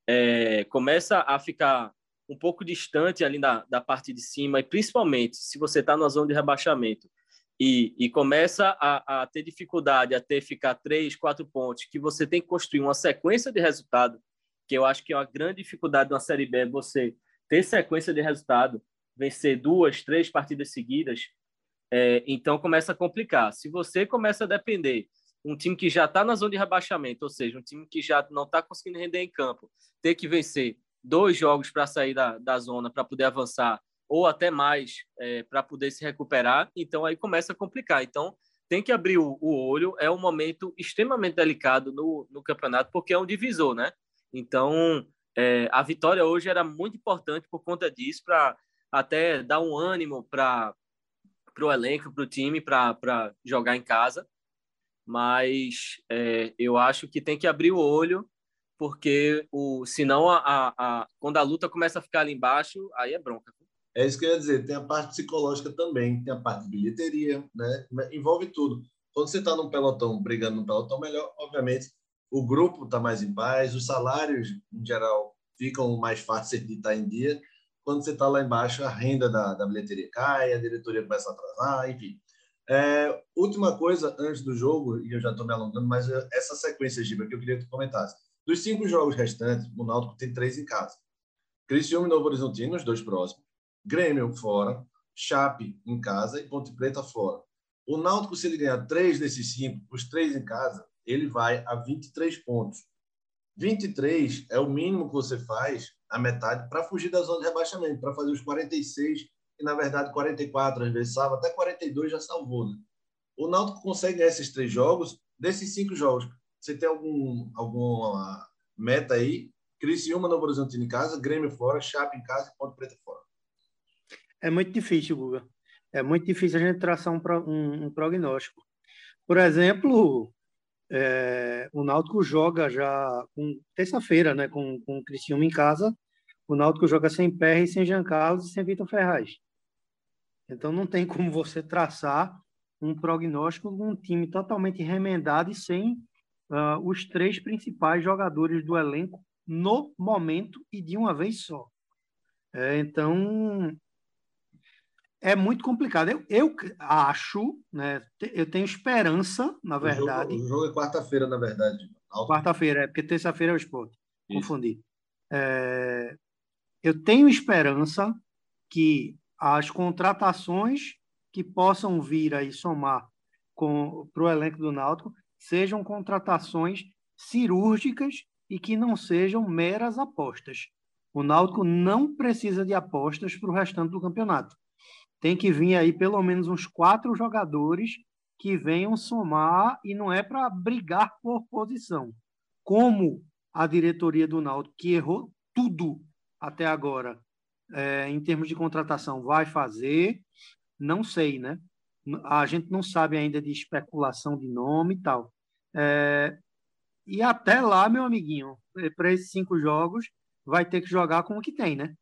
é, 0.06 0.64
começa 0.64 1.24
a 1.26 1.38
ficar 1.38 1.92
um 2.28 2.36
pouco 2.36 2.64
distante 2.64 3.24
ali 3.24 3.40
da, 3.40 3.64
da 3.68 3.80
parte 3.80 4.12
de 4.12 4.20
cima, 4.20 4.60
e 4.60 4.62
principalmente 4.62 5.36
se 5.36 5.58
você 5.58 5.80
está 5.80 5.96
na 5.96 6.08
zona 6.08 6.28
de 6.28 6.34
rebaixamento 6.34 7.08
e, 7.58 7.94
e 7.98 8.08
começa 8.08 8.76
a, 8.80 9.22
a, 9.22 9.26
ter 9.26 9.42
dificuldade 9.42 10.14
a 10.14 10.20
ter 10.20 10.40
ficar 10.40 10.74
três, 10.76 11.16
quatro 11.16 11.44
pontos, 11.44 11.84
que 11.90 11.98
você 11.98 12.26
tem 12.26 12.40
que 12.40 12.46
construir 12.46 12.80
uma 12.80 12.94
sequência 12.94 13.52
de 13.52 13.60
resultado, 13.60 14.20
que 14.68 14.76
eu 14.78 14.84
acho 14.84 15.04
que 15.04 15.12
é 15.12 15.16
uma 15.16 15.24
grande 15.24 15.62
dificuldade 15.62 16.10
na 16.10 16.20
Série 16.20 16.46
B, 16.46 16.58
é 16.58 16.66
você 16.66 17.14
ter 17.48 17.64
sequência 17.64 18.14
de 18.14 18.22
resultado, 18.22 18.80
vencer 19.16 19.60
duas, 19.60 20.02
três 20.02 20.30
partidas 20.30 20.72
seguidas, 20.72 21.28
é, 21.92 22.22
então 22.26 22.58
começa 22.58 22.92
a 22.92 22.94
complicar. 22.94 23.52
Se 23.52 23.68
você 23.68 24.06
começa 24.06 24.44
a 24.44 24.46
depender 24.46 25.08
um 25.44 25.56
time 25.56 25.76
que 25.76 25.88
já 25.88 26.04
está 26.04 26.24
na 26.24 26.34
zona 26.34 26.50
de 26.50 26.56
rebaixamento, 26.56 27.24
ou 27.24 27.30
seja, 27.30 27.58
um 27.58 27.62
time 27.62 27.86
que 27.86 28.02
já 28.02 28.26
não 28.30 28.44
está 28.44 28.62
conseguindo 28.62 28.98
render 28.98 29.20
em 29.20 29.30
campo, 29.30 29.70
ter 30.02 30.14
que 30.14 30.28
vencer 30.28 30.76
dois 31.02 31.36
jogos 31.36 31.70
para 31.70 31.86
sair 31.86 32.14
da, 32.14 32.38
da 32.38 32.58
zona, 32.58 32.90
para 32.90 33.04
poder 33.04 33.24
avançar, 33.24 33.80
ou 34.08 34.26
até 34.26 34.50
mais 34.50 35.04
é, 35.18 35.42
para 35.44 35.62
poder 35.62 35.90
se 35.90 36.04
recuperar, 36.04 36.70
então 36.76 37.04
aí 37.04 37.16
começa 37.16 37.52
a 37.52 37.56
complicar. 37.56 38.02
Então 38.02 38.36
tem 38.68 38.82
que 38.82 38.92
abrir 38.92 39.18
o, 39.18 39.38
o 39.40 39.68
olho, 39.68 39.94
é 39.98 40.10
um 40.10 40.18
momento 40.18 40.74
extremamente 40.76 41.36
delicado 41.36 41.92
no, 41.92 42.26
no 42.30 42.42
campeonato, 42.42 42.90
porque 42.92 43.12
é 43.12 43.18
um 43.18 43.26
divisor, 43.26 43.74
né? 43.74 43.92
Então 44.32 45.06
é, 45.36 45.68
a 45.72 45.82
vitória 45.82 46.24
hoje 46.24 46.48
era 46.48 46.62
muito 46.62 46.96
importante 46.96 47.48
por 47.50 47.60
conta 47.60 47.90
disso, 47.90 48.22
para 48.24 48.56
até 48.92 49.42
dar 49.42 49.60
um 49.60 49.76
ânimo 49.76 50.24
para 50.24 50.74
o 51.60 51.72
elenco, 51.72 52.12
para 52.12 52.24
o 52.24 52.26
time, 52.26 52.60
para 52.60 53.34
jogar 53.44 53.76
em 53.76 53.82
casa 53.82 54.26
mas 55.10 55.96
é, 56.08 56.54
eu 56.56 56.76
acho 56.76 57.08
que 57.08 57.20
tem 57.20 57.36
que 57.36 57.48
abrir 57.48 57.72
o 57.72 57.78
olho, 57.78 58.24
porque 58.78 59.44
o, 59.50 59.84
senão 59.84 60.30
a, 60.30 60.38
a, 60.38 60.74
a, 60.78 61.08
quando 61.18 61.36
a 61.36 61.42
luta 61.42 61.68
começa 61.68 61.98
a 61.98 62.02
ficar 62.02 62.20
ali 62.20 62.32
embaixo, 62.32 62.78
aí 62.94 63.12
é 63.12 63.18
bronca. 63.18 63.52
É 63.96 64.06
isso 64.06 64.16
que 64.16 64.24
eu 64.24 64.30
ia 64.30 64.38
dizer, 64.38 64.64
tem 64.64 64.76
a 64.76 64.84
parte 64.84 65.08
psicológica 65.08 65.72
também, 65.72 66.22
tem 66.22 66.32
a 66.32 66.40
parte 66.40 66.64
de 66.64 66.70
bilheteria, 66.70 67.44
né? 67.52 67.86
envolve 68.12 68.46
tudo. 68.46 68.80
Quando 69.12 69.26
você 69.26 69.38
está 69.38 69.56
num 69.56 69.68
pelotão, 69.68 70.22
brigando 70.22 70.56
num 70.56 70.64
pelotão 70.64 71.00
melhor, 71.00 71.34
obviamente 71.38 71.90
o 72.30 72.46
grupo 72.46 72.84
está 72.84 73.00
mais 73.00 73.20
em 73.20 73.34
paz, 73.34 73.74
os 73.74 73.86
salários, 73.86 74.50
em 74.72 74.86
geral, 74.86 75.34
ficam 75.58 75.96
mais 75.96 76.20
fáceis 76.20 76.64
de 76.64 76.74
estar 76.74 76.94
em 76.94 77.08
dia. 77.08 77.40
Quando 77.82 78.04
você 78.04 78.12
está 78.12 78.28
lá 78.28 78.40
embaixo, 78.40 78.84
a 78.84 78.88
renda 78.88 79.28
da, 79.28 79.54
da 79.54 79.66
bilheteria 79.66 80.08
cai, 80.12 80.52
a 80.52 80.58
diretoria 80.58 81.02
começa 81.02 81.28
a 81.28 81.32
atrasar, 81.32 81.90
enfim. 81.90 82.20
É, 82.72 83.20
última 83.36 83.76
coisa 83.76 84.14
antes 84.16 84.42
do 84.42 84.54
jogo, 84.54 85.00
e 85.00 85.12
eu 85.12 85.20
já 85.20 85.32
estou 85.32 85.44
me 85.44 85.52
alongando, 85.52 85.88
mas 85.88 86.08
essa 86.08 86.54
sequência, 86.54 87.02
Giba, 87.02 87.26
que 87.26 87.34
eu 87.34 87.40
queria 87.40 87.58
que 87.58 87.64
tu 87.64 87.68
comentasse. 87.68 88.14
Dos 88.46 88.62
cinco 88.62 88.86
jogos 88.86 89.16
restantes, 89.16 89.68
o 89.76 89.82
Náutico 89.82 90.16
tem 90.16 90.32
três 90.32 90.56
em 90.56 90.64
casa. 90.64 90.96
Criciúma 91.66 92.06
e 92.06 92.10
Novo 92.10 92.26
Horizontino, 92.26 92.76
os 92.76 92.84
dois 92.84 93.02
próximos. 93.02 93.44
Grêmio 93.84 94.32
fora. 94.36 94.86
Chape 95.16 95.76
em 95.84 96.00
casa 96.00 96.40
e 96.40 96.48
Ponte 96.48 96.72
Preta 96.72 97.02
fora. 97.02 97.42
O 97.84 97.96
Náutico, 97.96 98.36
se 98.36 98.46
ele 98.46 98.56
ganhar 98.56 98.86
três 98.86 99.18
desses 99.18 99.52
cinco, 99.52 99.84
os 99.90 100.08
três 100.08 100.36
em 100.36 100.44
casa, 100.44 100.86
ele 101.04 101.26
vai 101.26 101.64
a 101.66 101.74
23 101.74 102.38
pontos. 102.44 102.86
23 103.56 104.46
é 104.48 104.60
o 104.60 104.70
mínimo 104.70 105.08
que 105.08 105.12
você 105.12 105.36
faz, 105.40 105.88
a 106.08 106.20
metade, 106.20 106.68
para 106.68 106.84
fugir 106.84 107.10
da 107.10 107.20
zona 107.20 107.40
de 107.40 107.46
rebaixamento, 107.48 108.00
para 108.00 108.14
fazer 108.14 108.30
os 108.30 108.40
46 108.40 109.22
e 109.60 109.64
na 109.64 109.74
verdade 109.74 110.12
44 110.12 110.84
às 110.84 110.92
vezes 110.92 111.14
salva, 111.14 111.36
até 111.36 111.50
42 111.50 112.10
já 112.10 112.20
salvou. 112.20 112.68
Né? 112.68 112.76
O 113.36 113.48
Náutico 113.48 113.82
consegue 113.82 114.22
esses 114.22 114.52
três 114.52 114.70
jogos, 114.70 115.20
desses 115.38 115.74
cinco 115.74 115.94
jogos, 115.94 116.28
você 116.60 116.76
tem 116.76 116.88
algum, 116.88 117.50
alguma 117.54 118.46
meta 118.76 119.14
aí? 119.14 119.50
Criciúma, 119.80 120.28
Novo 120.28 120.44
Horizonte 120.44 120.76
em 120.76 120.86
casa, 120.86 121.18
Grêmio 121.18 121.50
fora, 121.50 121.80
Chape 121.80 122.16
em 122.16 122.22
casa 122.22 122.50
e 122.50 122.58
Ponte 122.58 122.76
Preta 122.76 122.94
fora. 123.02 123.20
É 124.42 124.50
muito 124.50 124.70
difícil, 124.70 125.16
Guga. 125.16 125.46
É 125.92 126.02
muito 126.02 126.26
difícil 126.26 126.58
a 126.58 126.62
gente 126.62 126.78
traçar 126.78 127.12
um, 127.12 127.20
um, 127.46 127.86
um 127.86 127.90
prognóstico. 127.90 128.62
Por 129.26 129.38
exemplo, 129.38 130.32
é, 130.90 131.68
o 131.72 131.82
Náutico 131.82 132.22
joga 132.22 132.68
já 132.68 133.24
terça-feira, 133.74 134.34
né, 134.34 134.48
com, 134.48 134.80
com 134.82 134.98
o 134.98 135.04
Criciúma 135.04 135.44
em 135.44 135.50
casa. 135.50 135.96
O 136.46 136.54
Náutico 136.54 136.86
joga 136.86 137.08
sem 137.08 137.34
Pérez, 137.34 137.72
sem 137.72 137.86
Jean 137.86 138.04
Carlos 138.04 138.46
e 138.46 138.52
sem 138.52 138.64
Vitor 138.64 138.86
Ferraz. 138.86 139.30
Então 140.50 140.72
não 140.72 140.86
tem 140.86 141.06
como 141.06 141.30
você 141.30 141.62
traçar 141.62 142.38
um 142.80 142.94
prognóstico 142.94 143.70
de 143.74 143.82
um 143.82 143.94
time 143.94 144.26
totalmente 144.26 144.82
remendado 144.82 145.50
e 145.50 145.54
sem 145.54 145.92
uh, 146.50 146.78
os 146.82 147.06
três 147.06 147.38
principais 147.38 148.02
jogadores 148.02 148.64
do 148.64 148.76
elenco 148.76 149.24
no 149.46 149.92
momento 149.98 150.64
e 150.72 150.80
de 150.80 150.96
uma 150.96 151.14
vez 151.14 151.44
só. 151.44 151.68
É, 152.52 152.78
então 152.78 153.76
é 155.20 155.36
muito 155.36 155.62
complicado. 155.62 156.08
Eu, 156.08 156.24
eu 156.28 156.54
acho, 156.78 157.58
né? 157.72 158.04
Eu 158.20 158.50
tenho 158.50 158.64
esperança, 158.64 159.54
na 159.62 159.78
verdade. 159.78 160.34
O 160.34 160.38
jogo, 160.38 160.44
o 160.44 160.48
jogo 160.48 160.66
é 160.66 160.74
quarta-feira, 160.74 161.26
na 161.26 161.36
verdade. 161.36 161.90
Quarta-feira, 162.26 162.84
é 162.84 162.86
porque 162.86 163.02
terça-feira 163.02 163.52
é 163.52 163.54
o 163.54 163.56
esporte. 163.56 163.96
Confundi. 164.28 164.80
É, 165.30 166.16
eu 166.82 167.02
tenho 167.02 167.28
esperança 167.28 168.12
que 168.68 169.16
as 169.40 169.70
contratações 169.70 170.96
que 171.32 171.42
possam 171.42 172.00
vir 172.02 172.34
aí 172.34 172.52
somar 172.52 173.08
para 174.12 174.22
o 174.22 174.28
elenco 174.28 174.58
do 174.58 174.70
Náutico 174.70 175.12
sejam 175.38 175.82
contratações 175.82 176.82
cirúrgicas 177.16 178.24
e 178.48 178.58
que 178.58 178.76
não 178.76 178.96
sejam 178.96 179.48
meras 179.48 179.98
apostas. 179.98 180.68
O 181.12 181.22
Náutico 181.22 181.64
não 181.64 182.14
precisa 182.14 182.64
de 182.64 182.74
apostas 182.74 183.36
para 183.36 183.50
o 183.50 183.52
restante 183.52 183.90
do 183.90 184.00
campeonato. 184.00 184.54
Tem 185.20 185.36
que 185.36 185.52
vir 185.52 185.74
aí 185.74 185.92
pelo 185.92 186.22
menos 186.22 186.48
uns 186.48 186.66
quatro 186.66 187.14
jogadores 187.14 187.92
que 188.38 188.56
venham 188.56 188.96
somar 188.96 189.78
e 189.84 189.94
não 189.94 190.12
é 190.12 190.22
para 190.22 190.48
brigar 190.48 191.12
por 191.22 191.46
posição. 191.48 192.12
Como 192.64 193.22
a 193.52 193.66
diretoria 193.66 194.26
do 194.26 194.40
Náutico, 194.40 194.74
que 194.78 194.92
errou 194.92 195.30
tudo 195.54 196.00
até 196.40 196.64
agora, 196.66 197.20
é, 197.72 198.08
em 198.08 198.20
termos 198.20 198.48
de 198.48 198.54
contratação, 198.54 199.22
vai 199.22 199.46
fazer? 199.46 200.20
Não 200.78 201.04
sei, 201.04 201.38
né? 201.38 201.58
A 202.24 202.46
gente 202.46 202.70
não 202.70 202.82
sabe 202.82 203.16
ainda 203.16 203.40
de 203.40 203.50
especulação 203.50 204.36
de 204.36 204.48
nome 204.48 204.94
e 204.94 205.00
tal. 205.00 205.32
É, 205.74 206.38
e 207.06 207.22
até 207.22 207.60
lá, 207.60 207.88
meu 207.88 208.04
amiguinho, 208.04 208.56
é, 208.78 208.90
para 208.90 209.12
esses 209.12 209.30
cinco 209.30 209.58
jogos, 209.58 210.08
vai 210.44 210.64
ter 210.64 210.80
que 210.80 210.88
jogar 210.88 211.22
com 211.22 211.38
o 211.38 211.40
que 211.40 211.52
tem, 211.52 211.76
né? 211.76 211.94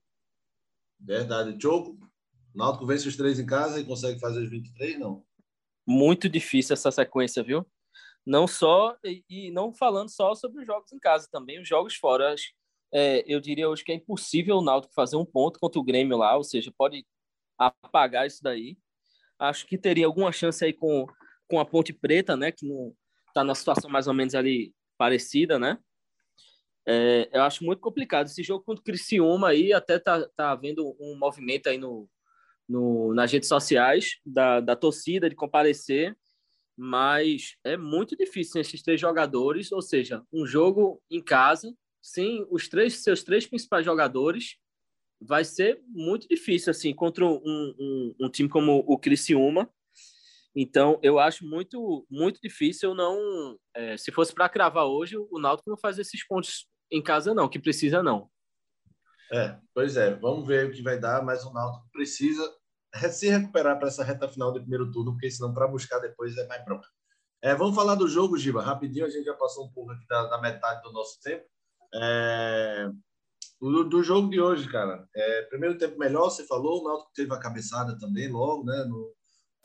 Verdade. 1.00 1.56
Choco, 1.60 1.98
Náutico 2.54 2.86
vence 2.86 3.06
os 3.08 3.16
três 3.16 3.38
em 3.38 3.46
casa 3.46 3.80
e 3.80 3.84
consegue 3.84 4.18
fazer 4.18 4.42
os 4.42 4.50
23, 4.50 4.98
não? 4.98 5.24
Muito 5.86 6.28
difícil 6.28 6.74
essa 6.74 6.90
sequência, 6.90 7.42
viu? 7.42 7.66
Não 8.26 8.46
só, 8.46 8.96
e, 9.04 9.24
e 9.28 9.50
não 9.50 9.72
falando 9.72 10.10
só 10.10 10.34
sobre 10.34 10.60
os 10.60 10.66
jogos 10.66 10.92
em 10.92 10.98
casa, 10.98 11.28
também 11.30 11.60
os 11.60 11.68
jogos 11.68 11.94
fora 11.94 12.34
é, 12.92 13.24
eu 13.26 13.40
diria 13.40 13.68
hoje 13.68 13.84
que 13.84 13.92
é 13.92 13.94
impossível 13.94 14.56
o 14.56 14.62
Náutico 14.62 14.94
fazer 14.94 15.16
um 15.16 15.24
ponto 15.24 15.58
contra 15.58 15.80
o 15.80 15.84
Grêmio 15.84 16.16
lá, 16.16 16.36
ou 16.36 16.44
seja, 16.44 16.72
pode 16.76 17.06
apagar 17.58 18.26
isso 18.26 18.42
daí. 18.42 18.78
Acho 19.38 19.66
que 19.66 19.76
teria 19.76 20.06
alguma 20.06 20.32
chance 20.32 20.64
aí 20.64 20.72
com, 20.72 21.06
com 21.46 21.60
a 21.60 21.64
Ponte 21.64 21.92
Preta, 21.92 22.36
né, 22.36 22.50
que 22.50 22.66
está 23.28 23.44
na 23.44 23.54
situação 23.54 23.90
mais 23.90 24.06
ou 24.06 24.14
menos 24.14 24.34
ali 24.34 24.74
parecida, 24.96 25.58
né? 25.58 25.78
É, 26.86 27.28
eu 27.32 27.42
acho 27.42 27.62
muito 27.64 27.80
complicado. 27.80 28.26
Esse 28.26 28.42
jogo 28.42 28.64
contra 28.64 28.80
o 28.80 28.84
Criciúma 28.84 29.50
aí 29.50 29.72
até 29.74 29.98
tá, 29.98 30.26
tá 30.34 30.50
havendo 30.52 30.96
um 30.98 31.16
movimento 31.18 31.68
aí 31.68 31.76
no, 31.76 32.08
no, 32.66 33.12
nas 33.12 33.30
redes 33.30 33.48
sociais 33.48 34.18
da, 34.24 34.60
da 34.60 34.74
torcida 34.74 35.28
de 35.28 35.36
comparecer, 35.36 36.16
mas 36.74 37.56
é 37.62 37.76
muito 37.76 38.16
difícil 38.16 38.60
esses 38.60 38.82
três 38.82 38.98
jogadores, 39.00 39.70
ou 39.70 39.82
seja, 39.82 40.22
um 40.32 40.46
jogo 40.46 41.02
em 41.10 41.22
casa 41.22 41.74
sem 42.02 42.46
os 42.50 42.68
três 42.68 43.02
seus 43.02 43.22
três 43.22 43.46
principais 43.46 43.84
jogadores 43.84 44.56
vai 45.20 45.44
ser 45.44 45.82
muito 45.88 46.28
difícil, 46.28 46.70
assim, 46.70 46.94
contra 46.94 47.24
um, 47.24 47.40
um, 47.44 48.14
um 48.20 48.30
time 48.30 48.48
como 48.48 48.84
o 48.86 48.98
Criciúma. 48.98 49.68
Então, 50.54 50.98
eu 51.02 51.18
acho 51.18 51.44
muito, 51.44 52.06
muito 52.10 52.40
difícil 52.40 52.94
não... 52.94 53.58
É, 53.74 53.96
se 53.96 54.10
fosse 54.10 54.32
para 54.32 54.48
cravar 54.48 54.86
hoje, 54.86 55.16
o 55.16 55.38
Náutico 55.38 55.70
não 55.70 55.76
faz 55.76 55.98
esses 55.98 56.26
pontos 56.26 56.68
em 56.90 57.02
casa, 57.02 57.34
não, 57.34 57.48
que 57.48 57.58
precisa, 57.58 58.02
não. 58.02 58.30
É, 59.32 59.58
pois 59.74 59.96
é. 59.96 60.14
Vamos 60.14 60.46
ver 60.46 60.66
o 60.66 60.72
que 60.72 60.82
vai 60.82 60.98
dar, 60.98 61.22
mas 61.24 61.44
o 61.44 61.52
Náutico 61.52 61.88
precisa 61.92 62.42
se 63.10 63.28
recuperar 63.28 63.78
para 63.78 63.88
essa 63.88 64.02
reta 64.02 64.28
final 64.28 64.52
do 64.52 64.60
primeiro 64.60 64.90
turno, 64.90 65.12
porque 65.12 65.30
senão 65.30 65.52
para 65.52 65.68
buscar 65.68 65.98
depois 65.98 66.36
é 66.36 66.46
mais 66.46 66.64
bronca. 66.64 66.88
É, 67.42 67.54
vamos 67.54 67.74
falar 67.74 67.94
do 67.94 68.08
jogo, 68.08 68.38
Giba, 68.38 68.62
rapidinho, 68.62 69.04
a 69.04 69.10
gente 69.10 69.24
já 69.24 69.34
passou 69.34 69.66
um 69.66 69.72
pouco 69.72 69.92
aqui 69.92 70.06
da, 70.08 70.28
da 70.28 70.40
metade 70.40 70.82
do 70.82 70.92
nosso 70.92 71.20
tempo. 71.20 71.44
É, 71.94 72.90
do, 73.60 73.84
do, 73.84 74.02
jogo 74.02 74.28
de 74.30 74.40
hoje, 74.40 74.68
cara. 74.68 75.06
É, 75.14 75.42
primeiro 75.42 75.78
tempo 75.78 75.98
melhor, 75.98 76.30
você 76.30 76.46
falou, 76.46 76.80
o 76.80 76.84
Náutico 76.84 77.12
teve 77.14 77.32
a 77.34 77.40
cabeçada 77.40 77.98
também 77.98 78.28
logo, 78.28 78.64
né? 78.64 78.84
No, 78.84 79.12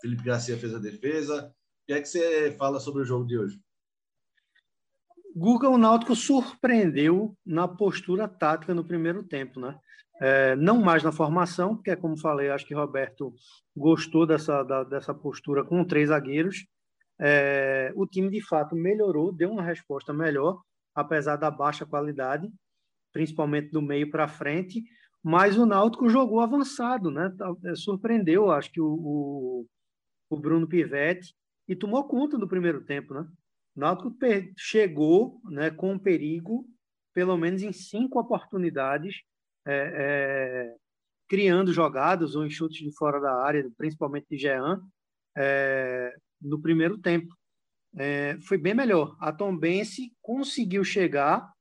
Felipe 0.02 0.24
Garcia 0.24 0.58
fez 0.58 0.74
a 0.74 0.80
defesa. 0.80 1.48
O 1.48 1.86
que 1.88 1.94
é 1.94 2.02
que 2.02 2.08
você 2.08 2.52
fala 2.58 2.80
sobre 2.80 3.02
o 3.02 3.06
jogo 3.06 3.26
de 3.26 3.38
hoje? 3.38 3.60
Guga, 5.36 5.70
o 5.70 5.78
Náutico 5.78 6.16
surpreendeu 6.16 7.36
na 7.46 7.68
postura 7.68 8.28
tática 8.28 8.74
no 8.74 8.86
primeiro 8.86 9.24
tempo, 9.24 9.60
né? 9.60 9.78
É, 10.22 10.56
não 10.56 10.80
mais 10.80 11.04
na 11.04 11.12
formação, 11.12 11.76
porque, 11.76 11.96
como 11.96 12.20
falei, 12.20 12.50
acho 12.50 12.66
que 12.68 12.76
Roberto 12.76 13.34
gostou 13.76 14.28
dessa, 14.28 14.62
da, 14.64 14.84
dessa 14.84 15.14
postura 15.14 15.64
com 15.64 15.84
três 15.84 16.10
zagueiros, 16.10 16.68
é, 17.20 17.92
o 17.96 18.06
time 18.06 18.30
de 18.30 18.46
fato 18.46 18.76
melhorou, 18.76 19.32
deu 19.32 19.52
uma 19.52 19.64
resposta 19.64 20.14
melhor, 20.14 20.62
apesar 20.94 21.36
da 21.36 21.50
baixa 21.50 21.86
qualidade, 21.86 22.52
principalmente 23.12 23.72
do 23.72 23.82
meio 23.82 24.10
para 24.10 24.28
frente, 24.28 24.84
mas 25.24 25.58
o 25.58 25.66
Náutico 25.66 26.10
jogou 26.10 26.42
avançado, 26.42 27.10
né? 27.10 27.34
Tá, 27.38 27.54
é, 27.66 27.76
surpreendeu, 27.76 28.52
acho 28.52 28.72
que 28.72 28.82
o, 28.82 29.66
o, 30.30 30.38
Bruno 30.38 30.68
Pivetti 30.68 31.34
e 31.68 31.76
tomou 31.76 32.04
conta 32.08 32.38
do 32.38 32.48
primeiro 32.48 32.84
tempo, 32.84 33.14
né? 33.14 33.26
O 33.76 33.80
Náutico 33.80 34.14
chegou, 34.58 35.40
né, 35.46 35.72
com 35.72 35.98
perigo, 35.98 36.68
pelo 37.14 37.38
menos 37.38 37.64
em 37.64 37.72
cinco 37.72 38.20
oportunidades, 38.20 39.22
é, 39.66 39.74
é, 39.74 40.76
criando 41.28 41.72
jogadas 41.72 42.36
ou 42.36 42.46
em 42.46 42.50
chutes 42.50 42.84
de 42.84 42.96
fora 42.96 43.20
da 43.20 43.34
área, 43.44 43.68
principalmente 43.78 44.28
de 44.30 44.38
Jean, 44.38 44.82
é, 45.38 46.14
no 46.42 46.62
primeiro 46.62 46.98
tempo. 46.98 47.34
É, 47.98 48.38
foi 48.42 48.58
bem 48.58 48.74
melhor. 48.74 49.16
A 49.20 49.32
Tombense 49.32 50.14
conseguiu 50.22 50.84
chegar, 50.84 51.52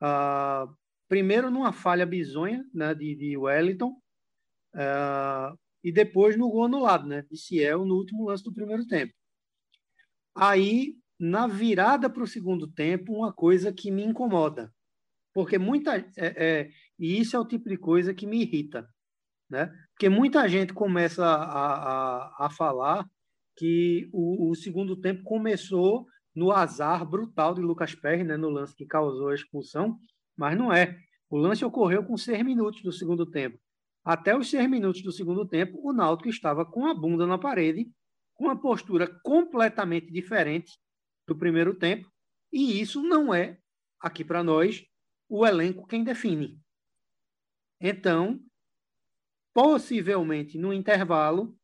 ah, 0.00 0.66
primeiro 1.08 1.50
numa 1.50 1.72
falha 1.72 2.04
bizonha 2.04 2.64
né, 2.74 2.94
de, 2.94 3.14
de 3.14 3.36
Wellington, 3.36 3.96
ah, 4.74 5.54
e 5.82 5.92
depois 5.92 6.36
no 6.36 6.50
gol 6.50 6.64
anulado, 6.64 7.06
né, 7.06 7.22
de 7.22 7.36
Ciel, 7.36 7.84
no 7.84 7.94
último 7.94 8.24
lance 8.24 8.42
do 8.42 8.52
primeiro 8.52 8.86
tempo. 8.86 9.12
Aí, 10.34 10.96
na 11.18 11.46
virada 11.46 12.10
para 12.10 12.22
o 12.22 12.26
segundo 12.26 12.66
tempo, 12.66 13.14
uma 13.14 13.32
coisa 13.32 13.72
que 13.72 13.90
me 13.90 14.04
incomoda, 14.04 14.72
porque 15.32 15.58
muita. 15.58 15.96
É, 15.96 16.14
é, 16.16 16.70
e 16.98 17.18
isso 17.20 17.36
é 17.36 17.38
o 17.38 17.46
tipo 17.46 17.68
de 17.68 17.76
coisa 17.76 18.12
que 18.12 18.26
me 18.26 18.42
irrita, 18.42 18.88
né? 19.48 19.72
Porque 19.92 20.08
muita 20.08 20.48
gente 20.48 20.74
começa 20.74 21.24
a, 21.24 22.44
a, 22.44 22.46
a 22.46 22.50
falar 22.50 23.08
que 23.56 24.08
o, 24.12 24.50
o, 24.50 24.54
segundo 24.54 25.00
tempo 25.00 25.22
começou 25.24 26.06
no 26.34 26.52
azar 26.52 27.08
brutal 27.08 27.54
de 27.54 27.62
Lucas 27.62 27.94
Perry, 27.94 28.22
né, 28.22 28.36
no 28.36 28.50
lance 28.50 28.74
que 28.74 28.84
causou 28.84 29.28
a 29.28 29.34
expulsão, 29.34 29.98
mas 30.36 30.56
não 30.56 30.72
é. 30.72 30.98
O 31.30 31.38
lance 31.38 31.64
ocorreu 31.64 32.04
com 32.04 32.16
seis 32.16 32.44
minutos 32.44 32.82
do 32.82 32.92
segundo 32.92 33.24
tempo. 33.24 33.58
Até 34.04 34.36
os 34.36 34.48
seis 34.48 34.68
minutos 34.68 35.02
do 35.02 35.10
segundo 35.10 35.46
tempo, 35.46 35.80
o 35.82 35.92
Náutico 35.92 36.28
estava 36.28 36.64
com 36.64 36.86
a 36.86 36.94
bunda 36.94 37.26
na 37.26 37.38
parede, 37.38 37.90
com 38.34 38.44
uma 38.44 38.60
postura 38.60 39.08
completamente 39.22 40.12
diferente 40.12 40.72
do 41.26 41.34
primeiro 41.34 41.74
tempo, 41.74 42.08
e 42.52 42.80
isso 42.80 43.02
não 43.02 43.34
é, 43.34 43.58
aqui 44.00 44.24
para 44.24 44.44
nós, 44.44 44.84
o 45.28 45.44
elenco 45.44 45.86
quem 45.86 46.04
define. 46.04 46.60
Então, 47.80 48.40
possivelmente 49.52 50.58
no 50.58 50.72
intervalo, 50.72 51.56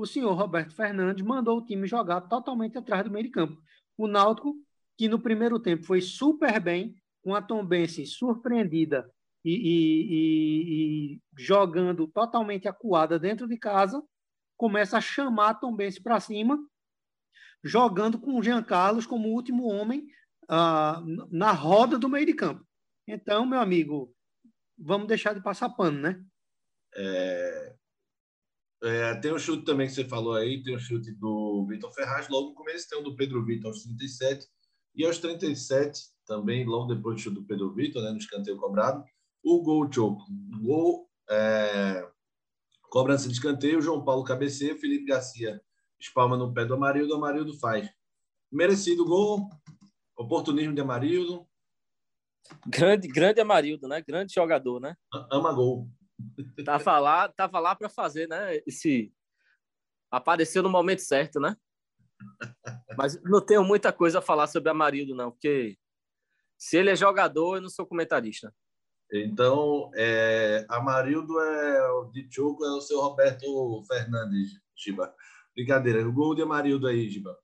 o 0.00 0.06
senhor 0.06 0.32
Roberto 0.32 0.74
Fernandes 0.74 1.24
mandou 1.24 1.58
o 1.58 1.64
time 1.64 1.86
jogar 1.86 2.22
totalmente 2.22 2.78
atrás 2.78 3.04
do 3.04 3.10
meio 3.10 3.24
de 3.24 3.30
campo. 3.30 3.60
O 3.98 4.06
Náutico, 4.06 4.56
que 4.96 5.08
no 5.08 5.20
primeiro 5.20 5.58
tempo 5.58 5.84
foi 5.84 6.00
super 6.00 6.58
bem, 6.58 6.94
com 7.22 7.34
a 7.34 7.42
Tombense 7.42 8.06
surpreendida 8.06 9.10
e, 9.44 9.52
e, 9.52 10.02
e, 10.10 11.14
e, 11.14 11.22
jogando 11.38 12.06
totalmente 12.06 12.66
acuada 12.66 13.18
dentro 13.18 13.46
de 13.46 13.58
casa, 13.58 14.02
começa 14.56 14.96
a 14.96 15.02
chamar 15.02 15.50
a 15.50 15.54
Tombense 15.54 16.02
para 16.02 16.18
cima, 16.18 16.58
jogando 17.62 18.18
com 18.18 18.38
o 18.38 18.42
Jean 18.42 18.62
Carlos 18.62 19.06
como 19.06 19.28
último 19.28 19.66
homem 19.66 20.06
ah, 20.48 21.02
na 21.30 21.52
roda 21.52 21.98
do 21.98 22.08
meio 22.08 22.24
de 22.24 22.32
campo. 22.32 22.66
Então, 23.06 23.44
meu 23.44 23.60
amigo, 23.60 24.14
vamos 24.78 25.06
deixar 25.08 25.34
de 25.34 25.42
passar 25.42 25.68
pano, 25.68 26.00
né? 26.00 26.24
É, 26.96 27.76
é, 28.82 29.14
tem 29.16 29.32
o 29.32 29.36
um 29.36 29.38
chute 29.38 29.64
também 29.64 29.86
que 29.86 29.92
você 29.92 30.04
falou 30.04 30.34
aí, 30.34 30.62
tem 30.62 30.74
o 30.74 30.76
um 30.76 30.80
chute 30.80 31.12
do 31.12 31.66
Vitor 31.68 31.92
Ferraz, 31.92 32.28
logo 32.28 32.50
no 32.50 32.54
começo 32.54 32.88
tem 32.88 32.98
o 32.98 33.02
um 33.02 33.04
do 33.04 33.16
Pedro 33.16 33.44
Vitor 33.44 33.70
aos 33.70 33.82
37, 33.82 34.46
e 34.94 35.04
aos 35.04 35.18
37, 35.18 36.00
também 36.26 36.64
logo 36.64 36.92
depois 36.92 37.16
do 37.16 37.20
chute 37.22 37.36
do 37.36 37.44
Pedro 37.44 37.72
Vitor, 37.72 38.02
né, 38.02 38.10
no 38.10 38.18
escanteio 38.18 38.56
cobrado, 38.56 39.04
o 39.42 39.62
gol 39.62 39.90
choco. 39.90 40.24
Gol, 40.62 41.08
é, 41.30 42.06
cobrança 42.82 43.28
de 43.28 43.34
escanteio, 43.34 43.80
João 43.80 44.04
Paulo 44.04 44.24
cabeceia, 44.24 44.76
Felipe 44.76 45.06
Garcia 45.06 45.60
espalma 46.00 46.36
no 46.36 46.52
pé 46.52 46.64
do 46.64 46.74
Amarildo, 46.74 47.14
Amarildo 47.14 47.58
faz. 47.58 47.88
Merecido 48.50 49.04
gol, 49.04 49.48
oportunismo 50.16 50.74
de 50.74 50.80
Amarildo. 50.80 51.46
Grande, 52.66 53.06
grande 53.06 53.40
Amarildo, 53.40 53.86
né? 53.86 54.00
Grande 54.00 54.32
jogador, 54.32 54.80
né? 54.80 54.96
Ama 55.30 55.52
gol. 55.52 55.88
Tava 56.64 56.98
lá, 56.98 57.28
tava 57.28 57.58
lá 57.58 57.74
para 57.74 57.88
fazer, 57.88 58.28
né? 58.28 58.60
Esse 58.66 59.12
apareceu 60.10 60.62
no 60.62 60.70
momento 60.70 61.00
certo, 61.00 61.40
né? 61.40 61.56
Mas 62.96 63.20
não 63.22 63.40
tenho 63.40 63.64
muita 63.64 63.92
coisa 63.92 64.18
a 64.18 64.22
falar 64.22 64.46
sobre 64.46 64.70
Amarildo, 64.70 65.14
não, 65.14 65.30
porque 65.30 65.78
se 66.58 66.76
ele 66.76 66.90
é 66.90 66.96
jogador, 66.96 67.56
eu 67.56 67.62
não 67.62 67.68
sou 67.68 67.86
comentarista. 67.86 68.54
Então, 69.12 69.90
é, 69.94 70.64
Amarildo 70.68 71.40
é 71.40 71.90
o 71.92 72.04
de 72.12 72.28
Choco, 72.30 72.64
é 72.64 72.70
o 72.70 72.80
seu 72.80 73.00
Roberto 73.00 73.82
Fernandes, 73.86 74.50
Giba. 74.76 75.14
Brincadeira. 75.54 76.06
O 76.08 76.12
gol 76.12 76.34
de 76.34 76.42
Amarildo 76.42 76.86
aí, 76.86 77.08
Giba. 77.08 77.36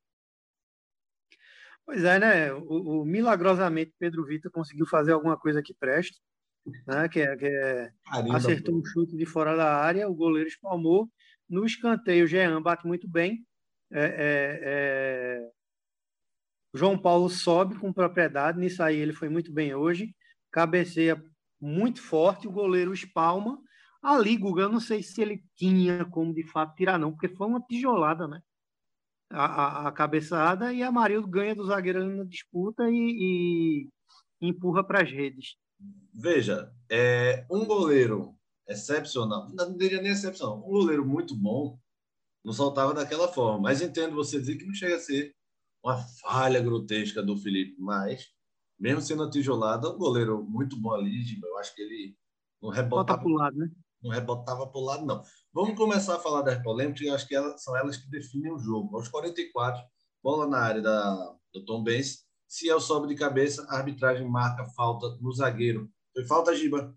Pois 1.84 2.04
é, 2.04 2.18
né? 2.18 2.52
O, 2.52 3.00
o, 3.00 3.04
milagrosamente 3.04 3.92
Pedro 3.98 4.24
Vitor 4.24 4.50
conseguiu 4.50 4.86
fazer 4.86 5.12
alguma 5.12 5.36
coisa 5.36 5.62
que 5.62 5.74
preste 5.74 6.20
né? 6.86 7.08
que, 7.08 7.20
é, 7.20 7.36
que 7.36 7.46
é, 7.46 7.92
acertou 8.32 8.76
um 8.76 8.84
chute 8.84 9.16
de 9.16 9.26
fora 9.26 9.56
da 9.56 9.76
área, 9.76 10.08
o 10.08 10.14
goleiro 10.14 10.48
espalmou. 10.48 11.10
No 11.48 11.64
escanteio, 11.64 12.24
o 12.24 12.28
Jean 12.28 12.60
bate 12.60 12.86
muito 12.86 13.08
bem. 13.08 13.46
É, 13.92 14.60
é, 14.62 15.50
João 16.74 16.98
Paulo 16.98 17.28
sobe 17.28 17.78
com 17.78 17.92
propriedade, 17.92 18.58
nisso 18.58 18.82
aí 18.82 18.96
ele 18.96 19.12
foi 19.12 19.28
muito 19.28 19.52
bem 19.52 19.74
hoje. 19.74 20.14
Cabeceia 20.50 21.22
muito 21.60 22.02
forte, 22.02 22.48
o 22.48 22.52
goleiro 22.52 22.92
espalma. 22.92 23.58
Ali, 24.02 24.36
Guga, 24.36 24.62
eu 24.62 24.68
não 24.68 24.80
sei 24.80 25.02
se 25.02 25.20
ele 25.20 25.42
tinha 25.56 26.04
como 26.04 26.34
de 26.34 26.44
fato 26.44 26.74
tirar, 26.74 26.98
não, 26.98 27.12
porque 27.12 27.28
foi 27.28 27.46
uma 27.46 27.60
tijolada, 27.60 28.28
né? 28.28 28.40
A, 29.30 29.44
a, 29.44 29.88
a 29.88 29.92
cabeçada 29.92 30.72
e 30.72 30.82
a 30.82 30.92
Marildo 30.92 31.26
ganha 31.26 31.54
do 31.54 31.66
zagueiro 31.66 32.04
na 32.04 32.24
disputa 32.24 32.88
e, 32.88 33.88
e 34.40 34.48
empurra 34.48 34.84
para 34.84 35.02
as 35.02 35.10
redes. 35.10 35.56
Veja, 36.12 36.72
é, 36.90 37.46
um 37.50 37.64
goleiro 37.64 38.34
excepcional, 38.68 39.48
não 39.52 39.76
diria 39.76 40.00
nem 40.00 40.12
excepcional, 40.12 40.58
um 40.58 40.70
goleiro 40.70 41.06
muito 41.06 41.34
bom 41.36 41.78
não 42.46 42.52
soltava 42.52 42.94
daquela 42.94 43.26
forma. 43.26 43.60
Mas 43.60 43.82
entendo 43.82 44.14
você 44.14 44.38
dizer 44.38 44.56
que 44.56 44.64
não 44.64 44.72
chega 44.72 44.94
a 44.94 45.00
ser 45.00 45.34
uma 45.82 45.98
falha 46.20 46.62
grotesca 46.62 47.20
do 47.20 47.36
Felipe, 47.36 47.74
mas 47.76 48.28
mesmo 48.78 49.00
sendo 49.00 49.24
a 49.24 49.30
tijolada, 49.30 49.90
um 49.90 49.98
goleiro 49.98 50.44
muito 50.44 50.80
bom 50.80 50.92
ali, 50.92 51.24
eu 51.42 51.58
acho 51.58 51.74
que 51.74 51.82
ele 51.82 52.16
não 52.62 52.70
rebotava 52.70 53.20
para 53.20 53.28
o 53.28 53.34
lado, 53.34 53.56
né? 53.56 53.68
Não 54.00 54.10
rebotava 54.12 54.66
para 54.68 54.78
o 54.78 54.84
lado, 54.84 55.04
não. 55.04 55.22
Vamos 55.52 55.76
começar 55.76 56.16
a 56.16 56.20
falar 56.20 56.42
das 56.42 56.62
polêmicas, 56.62 57.00
eu 57.00 57.14
acho 57.14 57.26
que 57.26 57.34
elas, 57.34 57.62
são 57.64 57.76
elas 57.76 57.96
que 57.96 58.08
definem 58.08 58.52
o 58.52 58.58
jogo. 58.58 58.96
Aos 58.96 59.08
44, 59.08 59.82
bola 60.22 60.46
na 60.46 60.58
área 60.58 60.82
da, 60.82 61.34
do 61.52 61.64
Tom 61.64 61.82
Benz, 61.82 62.25
se 62.48 62.68
é 62.68 62.74
o 62.74 62.80
sobe 62.80 63.08
de 63.08 63.14
cabeça, 63.14 63.66
a 63.68 63.76
arbitragem 63.76 64.28
marca 64.28 64.64
falta 64.66 65.16
no 65.20 65.32
zagueiro 65.32 65.90
foi 66.16 66.24
falta, 66.24 66.56
Giba? 66.56 66.96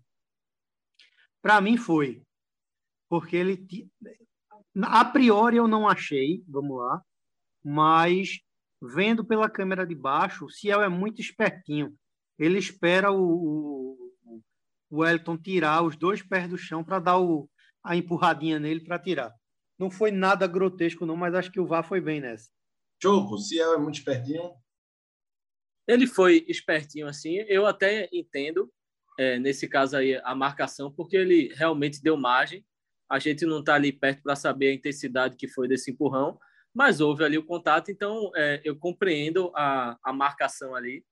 Para 1.42 1.60
mim 1.60 1.76
foi. 1.76 2.22
Porque 3.06 3.36
ele. 3.36 3.66
A 4.82 5.04
priori 5.04 5.58
eu 5.58 5.68
não 5.68 5.86
achei, 5.86 6.42
vamos 6.48 6.78
lá, 6.78 7.02
mas 7.62 8.40
vendo 8.80 9.22
pela 9.22 9.50
câmera 9.50 9.86
de 9.86 9.94
baixo, 9.94 10.46
o 10.46 10.50
Ciel 10.50 10.80
é 10.80 10.88
muito 10.88 11.20
espertinho. 11.20 11.94
Ele 12.38 12.58
espera 12.58 13.12
o, 13.12 13.20
o, 13.20 14.42
o 14.88 15.00
Wellington 15.00 15.36
tirar 15.36 15.82
os 15.82 15.96
dois 15.96 16.22
pés 16.22 16.48
do 16.48 16.56
chão 16.56 16.82
para 16.82 16.98
dar 16.98 17.18
o, 17.18 17.50
a 17.84 17.94
empurradinha 17.94 18.58
nele 18.58 18.82
para 18.82 18.98
tirar. 18.98 19.34
Não 19.78 19.90
foi 19.90 20.10
nada 20.10 20.46
grotesco, 20.46 21.04
não, 21.04 21.16
mas 21.16 21.34
acho 21.34 21.52
que 21.52 21.60
o 21.60 21.66
VAR 21.66 21.84
foi 21.84 22.00
bem 22.00 22.22
nessa. 22.22 22.48
Choco, 23.02 23.36
Ciel 23.36 23.74
é 23.74 23.78
muito 23.78 23.98
espertinho? 23.98 24.54
Ele 25.90 26.06
foi 26.06 26.44
espertinho 26.46 27.08
assim. 27.08 27.38
Eu 27.48 27.66
até 27.66 28.08
entendo, 28.12 28.72
é, 29.18 29.40
nesse 29.40 29.66
caso 29.66 29.96
aí, 29.96 30.14
a 30.22 30.36
marcação, 30.36 30.92
porque 30.92 31.16
ele 31.16 31.52
realmente 31.54 32.00
deu 32.00 32.16
margem. 32.16 32.64
A 33.10 33.18
gente 33.18 33.44
não 33.44 33.58
está 33.58 33.74
ali 33.74 33.92
perto 33.92 34.22
para 34.22 34.36
saber 34.36 34.68
a 34.68 34.74
intensidade 34.74 35.36
que 35.36 35.48
foi 35.48 35.66
desse 35.66 35.90
empurrão, 35.90 36.38
mas 36.72 37.00
houve 37.00 37.24
ali 37.24 37.36
o 37.36 37.44
contato, 37.44 37.90
então 37.90 38.30
é, 38.36 38.60
eu 38.62 38.76
compreendo 38.76 39.50
a, 39.52 39.98
a 40.04 40.12
marcação 40.12 40.76
ali. 40.76 41.04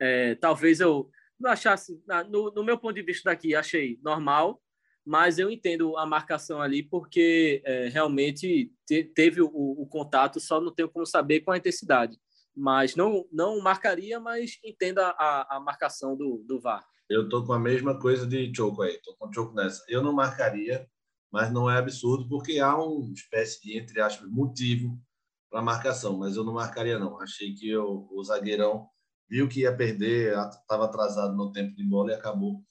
É, 0.00 0.34
talvez 0.34 0.80
eu 0.80 1.08
não 1.38 1.52
achasse, 1.52 2.02
no, 2.28 2.50
no, 2.50 2.64
meu 2.64 2.76
ponto 2.76 2.96
de 2.96 3.02
vista 3.02 3.30
daqui, 3.30 3.54
achei 3.54 3.96
normal, 4.02 4.60
mas 5.04 5.38
eu 5.38 5.48
entendo 5.48 5.96
a 5.96 6.04
marcação 6.04 6.60
ali 6.60 6.82
porque 6.82 7.62
é, 7.64 7.86
realmente 7.86 8.72
te, 8.84 9.04
teve 9.04 9.40
o, 9.40 9.46
o, 9.52 9.86
contato, 9.86 10.40
só 10.40 10.60
não 10.60 10.74
tenho 10.74 10.88
como 10.88 11.06
saber 11.06 11.42
com 11.42 11.52
a 11.52 11.58
intensidade. 11.58 12.18
Mas 12.56 12.96
não, 12.96 13.26
não 13.30 13.60
marcaria, 13.60 14.18
mas 14.18 14.58
entenda 14.64 15.08
a, 15.18 15.56
a 15.56 15.60
marcação 15.60 16.16
do, 16.16 16.42
do 16.46 16.58
VAR. 16.58 16.86
Eu 17.08 17.28
tô 17.28 17.44
com 17.44 17.52
a 17.52 17.58
mesma 17.58 17.98
coisa 17.98 18.26
de 18.26 18.52
Choco 18.54 18.82
aí, 18.82 18.98
tô 19.02 19.14
com 19.16 19.32
Choco 19.32 19.54
nessa. 19.54 19.84
Eu 19.88 20.02
não 20.02 20.12
marcaria, 20.12 20.88
mas 21.30 21.52
não 21.52 21.70
é 21.70 21.78
absurdo, 21.78 22.28
porque 22.28 22.58
há 22.58 22.76
uma 22.76 23.12
espécie 23.12 23.62
de, 23.62 23.78
entre 23.78 24.00
aspas, 24.00 24.28
motivo 24.28 24.98
para 25.50 25.62
marcação, 25.62 26.18
mas 26.18 26.36
eu 26.36 26.44
não 26.44 26.54
marcaria, 26.54 26.98
não. 26.98 27.20
Achei 27.20 27.54
que 27.54 27.76
o, 27.76 28.08
o 28.10 28.24
zagueirão 28.24 28.88
viu 29.28 29.48
que 29.48 29.60
ia 29.60 29.76
perder, 29.76 30.36
estava 30.48 30.86
atrasado 30.86 31.36
no 31.36 31.52
tempo 31.52 31.74
de 31.76 31.84
bola 31.84 32.12
e 32.12 32.14
acabou 32.14 32.62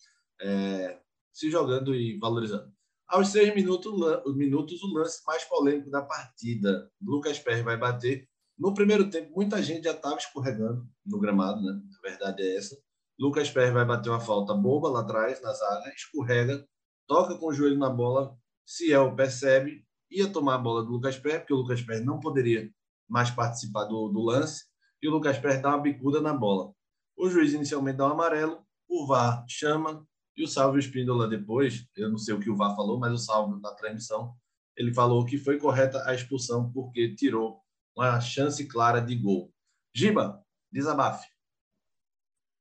é, 0.42 1.00
se 1.32 1.50
jogando 1.50 1.94
e 1.94 2.18
valorizando. 2.18 2.74
Aos 3.08 3.30
seis 3.30 3.54
minutos, 3.54 3.94
minutos, 4.36 4.82
o 4.82 4.94
lance 4.94 5.22
mais 5.28 5.44
polêmico 5.44 5.92
da 5.92 6.02
partida. 6.02 6.90
Lucas 7.00 7.38
Perry 7.40 7.62
vai 7.62 7.78
bater. 7.78 8.28
No 8.58 8.74
primeiro 8.74 9.10
tempo, 9.10 9.34
muita 9.36 9.62
gente 9.62 9.84
já 9.84 9.92
estava 9.92 10.16
escorregando 10.16 10.88
no 11.06 11.20
gramado, 11.20 11.62
né? 11.62 11.78
A 11.98 12.08
verdade 12.08 12.42
é 12.42 12.56
essa. 12.58 12.76
Lucas 13.20 13.50
Perry 13.50 13.72
vai 13.72 13.86
bater 13.86 14.10
uma 14.10 14.20
falta 14.20 14.54
boba 14.54 14.90
lá 14.90 15.02
atrás, 15.02 15.42
na 15.42 15.54
zaga, 15.54 15.90
escorrega, 15.90 16.66
toca 17.08 17.38
com 17.38 17.48
o 17.48 17.54
joelho 17.54 17.78
na 17.78 17.90
bola. 17.90 18.38
Ciel 18.66 19.16
percebe, 19.16 19.86
ia 20.10 20.32
tomar 20.32 20.56
a 20.56 20.60
bola 20.60 20.84
do 20.84 20.92
Lucas 20.92 21.18
Perry, 21.18 21.40
porque 21.40 21.54
o 21.54 21.58
Lucas 21.58 21.82
Perry 21.82 22.04
não 22.04 22.20
poderia 22.20 22.70
mais 23.10 23.30
participar 23.30 23.86
do, 23.86 24.10
do 24.10 24.22
lance, 24.22 24.66
e 25.02 25.08
o 25.08 25.12
Lucas 25.12 25.38
Perry 25.38 25.62
dá 25.62 25.70
uma 25.70 25.82
bicuda 25.82 26.22
na 26.22 26.34
bola. 26.34 26.74
O 27.18 27.30
juiz 27.30 27.54
inicialmente 27.54 27.98
dá 27.98 28.08
um 28.08 28.14
amarelo, 28.14 28.66
o 28.90 29.06
VAR 29.06 29.46
chama, 29.48 30.06
e 30.36 30.44
o 30.44 30.48
Salvio 30.48 30.80
Espíndola 30.80 31.28
depois, 31.28 31.88
eu 31.96 32.10
não 32.10 32.18
sei 32.18 32.34
o 32.34 32.40
que 32.40 32.50
o 32.50 32.56
VAR 32.56 32.76
falou, 32.76 33.00
mas 33.00 33.14
o 33.14 33.18
Salvio 33.18 33.60
na 33.60 33.74
transmissão, 33.74 34.34
ele 34.76 34.94
falou 34.94 35.26
que 35.26 35.38
foi 35.38 35.58
correta 35.58 36.04
a 36.06 36.14
expulsão 36.14 36.72
porque 36.72 37.16
tirou 37.16 37.62
uma 37.96 38.20
chance 38.20 38.66
clara 38.68 39.00
de 39.00 39.16
gol. 39.16 39.54
Giba, 39.94 40.44
desabafe. 40.72 41.28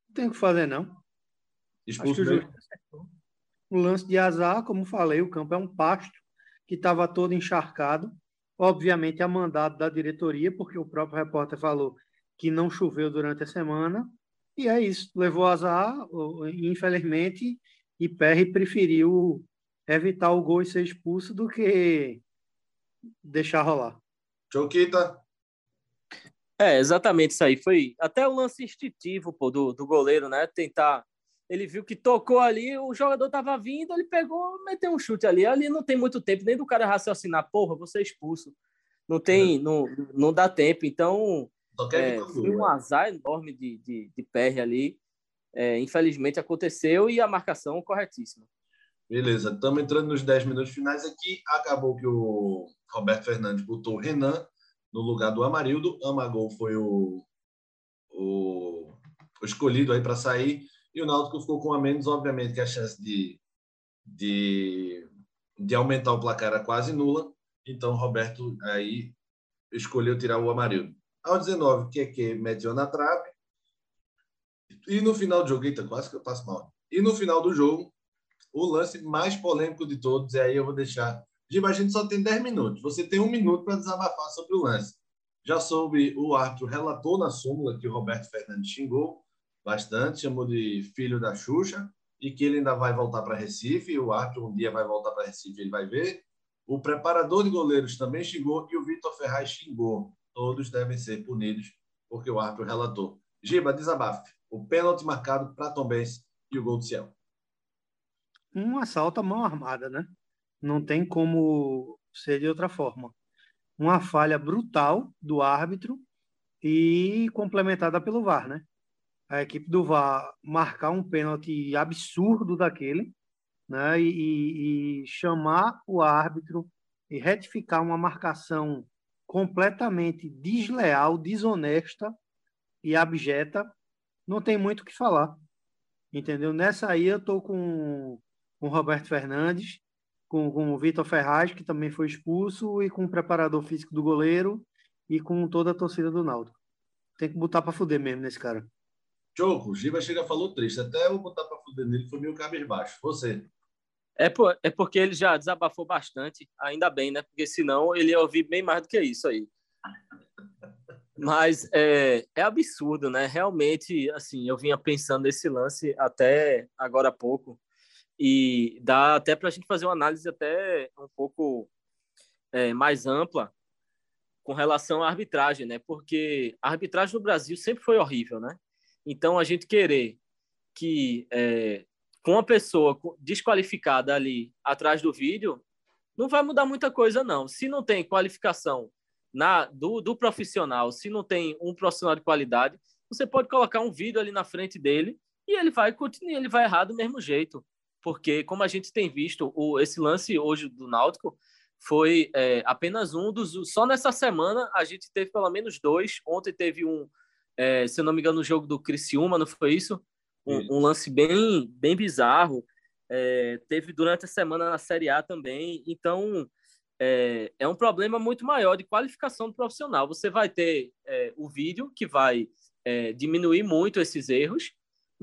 Não 0.08 0.14
tem 0.14 0.28
o 0.28 0.30
que 0.30 0.36
fazer, 0.36 0.66
não. 0.66 0.96
Expulso 1.86 2.22
Acho 2.22 2.40
que 2.40 2.46
o 3.70 3.76
lance 3.76 4.06
de 4.06 4.16
azar, 4.16 4.62
como 4.62 4.84
falei, 4.84 5.20
o 5.20 5.28
campo 5.28 5.52
é 5.54 5.56
um 5.56 5.66
pasto 5.66 6.16
que 6.66 6.76
estava 6.76 7.08
todo 7.08 7.34
encharcado. 7.34 8.12
Obviamente, 8.56 9.22
a 9.22 9.26
mandado 9.26 9.76
da 9.76 9.88
diretoria, 9.88 10.56
porque 10.56 10.78
o 10.78 10.86
próprio 10.86 11.24
repórter 11.24 11.58
falou 11.58 11.96
que 12.38 12.50
não 12.50 12.70
choveu 12.70 13.10
durante 13.10 13.42
a 13.42 13.46
semana. 13.46 14.08
E 14.56 14.68
é 14.68 14.80
isso, 14.80 15.10
levou 15.16 15.46
azar, 15.46 15.92
infelizmente, 16.52 17.58
e 17.98 18.08
Perry 18.08 18.52
preferiu 18.52 19.44
evitar 19.88 20.30
o 20.30 20.42
gol 20.42 20.62
e 20.62 20.66
ser 20.66 20.84
expulso 20.84 21.34
do 21.34 21.48
que 21.48 22.22
deixar 23.22 23.62
rolar. 23.62 23.98
Choquita. 24.52 25.23
É, 26.58 26.78
exatamente 26.78 27.32
isso 27.32 27.44
aí. 27.44 27.56
Foi 27.56 27.94
até 27.98 28.26
o 28.26 28.34
lance 28.34 28.62
instintivo 28.62 29.32
pô, 29.32 29.50
do, 29.50 29.72
do 29.72 29.86
goleiro, 29.86 30.28
né? 30.28 30.46
Tentar 30.46 31.04
ele 31.48 31.66
viu 31.66 31.84
que 31.84 31.94
tocou 31.94 32.38
ali, 32.38 32.76
o 32.78 32.94
jogador 32.94 33.26
estava 33.26 33.56
vindo, 33.58 33.92
ele 33.92 34.04
pegou, 34.04 34.62
meteu 34.64 34.92
um 34.92 34.98
chute 34.98 35.26
ali. 35.26 35.44
Ali 35.44 35.68
não 35.68 35.82
tem 35.82 35.96
muito 35.96 36.20
tempo 36.20 36.44
nem 36.44 36.56
do 36.56 36.66
cara 36.66 36.86
raciocinar, 36.86 37.48
porra, 37.50 37.76
você 37.76 37.98
é 37.98 38.02
expulso. 38.02 38.52
Não 39.06 39.20
tem, 39.20 39.56
é. 39.56 39.58
não, 39.58 39.84
não 40.14 40.32
dá 40.32 40.48
tempo. 40.48 40.86
Então, 40.86 41.50
é, 41.92 42.18
foi 42.18 42.50
um 42.50 42.58
né? 42.58 42.66
azar 42.68 43.08
enorme 43.08 43.52
de, 43.52 43.78
de, 43.78 44.10
de 44.16 44.22
PR 44.22 44.60
ali. 44.62 44.98
É, 45.54 45.78
infelizmente 45.78 46.40
aconteceu 46.40 47.08
e 47.08 47.20
a 47.20 47.28
marcação 47.28 47.80
corretíssima. 47.82 48.46
Beleza, 49.08 49.52
estamos 49.52 49.82
entrando 49.82 50.08
nos 50.08 50.22
10 50.22 50.46
minutos 50.46 50.72
finais 50.72 51.04
aqui. 51.04 51.42
Acabou 51.46 51.94
que 51.94 52.06
o 52.06 52.66
Roberto 52.90 53.24
Fernandes 53.24 53.64
botou 53.64 53.94
o 53.94 54.00
Renan 54.00 54.44
no 54.94 55.00
lugar 55.00 55.32
do 55.32 55.42
Amarildo. 55.42 55.98
Amagol 56.04 56.48
foi 56.50 56.76
o, 56.76 57.26
o, 58.12 58.94
o 59.42 59.44
escolhido 59.44 59.92
aí 59.92 60.00
para 60.00 60.14
sair. 60.14 60.62
E 60.94 61.02
o 61.02 61.06
Náutico 61.06 61.40
ficou 61.40 61.60
com 61.60 61.74
a 61.74 61.80
menos, 61.80 62.06
obviamente, 62.06 62.54
que 62.54 62.60
a 62.60 62.66
chance 62.66 63.02
de, 63.02 63.40
de, 64.06 65.10
de 65.58 65.74
aumentar 65.74 66.12
o 66.12 66.20
placar 66.20 66.52
era 66.52 66.64
quase 66.64 66.92
nula. 66.92 67.32
Então, 67.66 67.96
Roberto 67.96 68.56
aí 68.62 69.12
escolheu 69.72 70.16
tirar 70.16 70.38
o 70.38 70.48
Amarildo. 70.48 70.94
Ao 71.24 71.38
19, 71.38 71.90
que 71.90 72.00
é 72.00 72.06
que 72.06 72.34
meteu 72.34 72.72
na 72.72 72.86
trave. 72.86 73.28
E 74.86 75.00
no 75.00 75.12
final 75.12 75.42
do 75.42 75.48
jogo, 75.48 75.64
eita, 75.64 75.82
quase 75.88 76.08
que 76.08 76.16
eu 76.16 76.22
passo 76.22 76.46
mal. 76.46 76.72
E 76.92 77.02
no 77.02 77.14
final 77.16 77.42
do 77.42 77.52
jogo, 77.52 77.92
o 78.52 78.66
lance 78.66 79.02
mais 79.02 79.34
polêmico 79.34 79.84
de 79.84 79.96
todos, 79.96 80.34
e 80.34 80.40
aí 80.40 80.56
eu 80.56 80.64
vou 80.64 80.74
deixar. 80.74 81.24
Giba, 81.50 81.68
a 81.68 81.72
gente 81.72 81.92
só 81.92 82.06
tem 82.06 82.22
10 82.22 82.42
minutos. 82.42 82.82
Você 82.82 83.06
tem 83.06 83.20
um 83.20 83.30
minuto 83.30 83.64
para 83.64 83.76
desabafar 83.76 84.28
sobre 84.30 84.56
o 84.56 84.62
lance. 84.62 84.94
Já 85.46 85.60
soube, 85.60 86.14
o 86.16 86.34
árbitro 86.34 86.66
relatou 86.66 87.18
na 87.18 87.30
súmula 87.30 87.78
que 87.78 87.86
o 87.86 87.92
Roberto 87.92 88.30
Fernandes 88.30 88.70
xingou 88.70 89.22
bastante, 89.64 90.20
chamou 90.20 90.46
de 90.46 90.82
filho 90.94 91.18
da 91.18 91.34
Xuxa, 91.34 91.90
e 92.20 92.30
que 92.30 92.44
ele 92.44 92.58
ainda 92.58 92.74
vai 92.74 92.94
voltar 92.94 93.22
para 93.22 93.36
Recife, 93.36 93.98
o 93.98 94.12
árbitro 94.12 94.46
um 94.46 94.54
dia 94.54 94.70
vai 94.70 94.86
voltar 94.86 95.12
para 95.12 95.26
Recife, 95.26 95.60
ele 95.60 95.70
vai 95.70 95.86
ver. 95.86 96.22
O 96.66 96.80
preparador 96.80 97.44
de 97.44 97.50
goleiros 97.50 97.98
também 97.98 98.24
xingou 98.24 98.66
e 98.70 98.76
o 98.76 98.84
Vitor 98.84 99.12
Ferraz 99.16 99.50
xingou. 99.50 100.12
Todos 100.34 100.70
devem 100.70 100.96
ser 100.96 101.24
punidos, 101.24 101.72
porque 102.08 102.30
o 102.30 102.40
árbitro 102.40 102.64
relatou. 102.64 103.20
Giba, 103.42 103.72
desabafe. 103.72 104.32
O 104.50 104.66
pênalti 104.66 105.04
marcado 105.04 105.54
para 105.54 105.70
Tom 105.70 105.86
Benz 105.86 106.24
e 106.50 106.58
o 106.58 106.64
gol 106.64 106.78
do 106.78 106.84
Ciel. 106.84 107.14
Um 108.54 108.78
assalto 108.78 109.20
à 109.20 109.22
mão 109.22 109.44
armada, 109.44 109.90
né? 109.90 110.06
Não 110.64 110.84
tem 110.84 111.06
como 111.06 111.98
ser 112.12 112.40
de 112.40 112.48
outra 112.48 112.68
forma. 112.68 113.12
Uma 113.78 114.00
falha 114.00 114.38
brutal 114.38 115.12
do 115.20 115.42
árbitro 115.42 115.98
e 116.62 117.28
complementada 117.34 118.00
pelo 118.00 118.22
VAR, 118.22 118.48
né? 118.48 118.62
a 119.28 119.42
equipe 119.42 119.68
do 119.68 119.84
VAR 119.84 120.32
marcar 120.42 120.90
um 120.90 121.02
pênalti 121.02 121.74
absurdo 121.76 122.56
daquele, 122.56 123.12
né, 123.68 124.00
e, 124.00 125.02
e, 125.02 125.06
chamar 125.06 125.80
o 125.86 126.02
árbitro 126.02 126.68
e 127.10 127.18
retificar 127.18 127.82
uma 127.82 127.96
marcação 127.96 128.86
completamente 129.26 130.28
desleal, 130.28 131.16
desonesta 131.16 132.12
e 132.82 132.94
abjeta, 132.94 133.64
não 134.26 134.40
tem 134.40 134.58
muito 134.58 134.80
o 134.80 134.84
que 134.84 134.94
falar. 134.94 135.34
Entendeu? 136.12 136.52
Nessa 136.52 136.90
aí 136.90 137.04
eu 137.04 137.22
tô 137.22 137.40
com, 137.40 138.20
com 138.60 138.66
o 138.66 138.70
Roberto 138.70 139.08
Fernandes, 139.08 139.80
com, 140.34 140.50
com 140.50 140.74
o 140.74 140.76
Vitor 140.76 141.04
Ferraz, 141.04 141.54
que 141.54 141.62
também 141.62 141.92
foi 141.92 142.08
expulso, 142.08 142.82
e 142.82 142.90
com 142.90 143.04
o 143.04 143.08
preparador 143.08 143.62
físico 143.62 143.94
do 143.94 144.02
goleiro 144.02 144.66
e 145.08 145.20
com 145.20 145.46
toda 145.46 145.70
a 145.70 145.74
torcida 145.74 146.10
do 146.10 146.24
Naldo. 146.24 146.50
Tem 147.16 147.28
que 147.28 147.38
botar 147.38 147.62
para 147.62 147.72
fuder 147.72 148.00
mesmo 148.00 148.22
nesse 148.22 148.36
cara. 148.36 148.66
Choco, 149.38 149.70
o 149.70 149.74
Giba 149.76 150.00
chega 150.00 150.24
falou 150.24 150.52
triste. 150.52 150.80
Até 150.80 151.06
eu 151.06 151.20
botar 151.20 151.44
para 151.44 151.58
fuder 151.58 151.86
nele 151.86 152.08
foi 152.08 152.18
meio 152.18 152.34
cabisbaixo. 152.34 152.98
Você. 153.00 153.46
É, 154.18 154.28
por, 154.28 154.58
é 154.60 154.70
porque 154.70 154.98
ele 154.98 155.14
já 155.14 155.36
desabafou 155.36 155.86
bastante, 155.86 156.50
ainda 156.58 156.90
bem, 156.90 157.12
né? 157.12 157.22
Porque 157.22 157.46
senão 157.46 157.94
ele 157.94 158.10
ia 158.10 158.18
ouvir 158.18 158.42
bem 158.42 158.60
mais 158.60 158.82
do 158.82 158.88
que 158.88 159.00
isso 159.00 159.28
aí. 159.28 159.46
Mas 161.16 161.68
é, 161.72 162.26
é 162.34 162.42
absurdo, 162.42 163.08
né? 163.08 163.26
Realmente, 163.26 164.10
assim, 164.10 164.48
eu 164.48 164.56
vinha 164.56 164.76
pensando 164.76 165.22
nesse 165.22 165.48
lance 165.48 165.94
até 165.96 166.66
agora 166.76 167.10
há 167.10 167.12
pouco. 167.12 167.56
E 168.18 168.78
dá 168.82 169.16
até 169.16 169.34
para 169.34 169.48
a 169.48 169.50
gente 169.50 169.66
fazer 169.66 169.86
uma 169.86 169.92
análise 169.92 170.28
até 170.28 170.90
um 170.98 171.08
pouco 171.16 171.68
é, 172.52 172.72
mais 172.72 173.06
ampla 173.06 173.52
com 174.44 174.52
relação 174.52 175.02
à 175.02 175.08
arbitragem, 175.08 175.66
né? 175.66 175.78
Porque 175.78 176.56
a 176.62 176.70
arbitragem 176.70 177.14
no 177.14 177.20
Brasil 177.20 177.56
sempre 177.56 177.82
foi 177.82 177.96
horrível, 177.98 178.38
né? 178.38 178.56
Então, 179.06 179.38
a 179.38 179.44
gente 179.44 179.66
querer 179.66 180.18
que 180.74 181.26
é, 181.30 181.84
com 182.22 182.38
a 182.38 182.42
pessoa 182.42 182.98
desqualificada 183.18 184.14
ali 184.14 184.52
atrás 184.64 185.02
do 185.02 185.12
vídeo, 185.12 185.62
não 186.16 186.28
vai 186.28 186.42
mudar 186.42 186.64
muita 186.64 186.90
coisa, 186.90 187.22
não. 187.22 187.46
Se 187.46 187.68
não 187.68 187.82
tem 187.82 188.02
qualificação 188.02 188.90
na 189.32 189.66
do, 189.66 190.00
do 190.00 190.16
profissional, 190.16 190.90
se 190.92 191.10
não 191.10 191.24
tem 191.24 191.56
um 191.60 191.74
profissional 191.74 192.14
de 192.14 192.22
qualidade, 192.22 192.78
você 193.10 193.26
pode 193.26 193.48
colocar 193.48 193.80
um 193.80 193.90
vídeo 193.90 194.20
ali 194.20 194.30
na 194.30 194.44
frente 194.44 194.78
dele 194.78 195.18
e 195.46 195.58
ele 195.58 195.70
vai 195.70 195.92
continuar, 195.92 196.32
ele 196.32 196.48
vai 196.48 196.64
errar 196.64 196.84
do 196.84 196.94
mesmo 196.94 197.20
jeito. 197.20 197.64
Porque 198.04 198.44
como 198.44 198.62
a 198.62 198.68
gente 198.68 198.92
tem 198.92 199.08
visto, 199.08 199.50
o, 199.56 199.80
esse 199.80 199.98
lance 199.98 200.38
hoje 200.38 200.68
do 200.68 200.86
Náutico 200.86 201.38
foi 201.80 202.30
é, 202.34 202.62
apenas 202.66 203.14
um 203.14 203.32
dos. 203.32 203.72
Só 203.72 203.86
nessa 203.86 204.12
semana 204.12 204.70
a 204.74 204.84
gente 204.84 205.10
teve 205.10 205.30
pelo 205.32 205.48
menos 205.48 205.80
dois. 205.80 206.20
Ontem 206.26 206.52
teve 206.52 206.84
um, 206.84 207.08
é, 207.56 207.88
se 207.88 207.98
eu 207.98 208.04
não 208.04 208.12
me 208.12 208.20
engano, 208.20 208.38
no 208.38 208.44
jogo 208.44 208.66
do 208.66 208.78
Criciúma, 208.78 209.38
não 209.38 209.46
foi 209.46 209.72
isso? 209.72 209.98
Um, 210.46 210.76
um 210.76 210.80
lance 210.80 211.10
bem, 211.10 211.66
bem 211.66 211.96
bizarro. 211.96 212.62
É, 213.10 213.58
teve 213.70 213.90
durante 213.90 214.26
a 214.26 214.28
semana 214.28 214.68
na 214.68 214.76
Série 214.78 215.08
A 215.08 215.22
também. 215.22 215.82
Então, 215.86 216.46
é, 217.00 217.52
é, 217.58 217.66
um 217.66 217.74
problema 217.74 218.18
muito 218.18 218.44
maior 218.44 218.76
de 218.76 218.84
qualificação 218.84 219.48
do 219.48 219.54
profissional. 219.54 220.06
Você 220.06 220.28
vai 220.28 220.50
ter 220.50 220.92
é, 221.06 221.32
o 221.38 221.48
vídeo 221.48 221.90
que 221.96 222.06
vai 222.06 222.48
é, 222.84 223.14
diminuir 223.14 223.62
muito 223.62 223.98
esses 223.98 224.28
erros, 224.28 224.72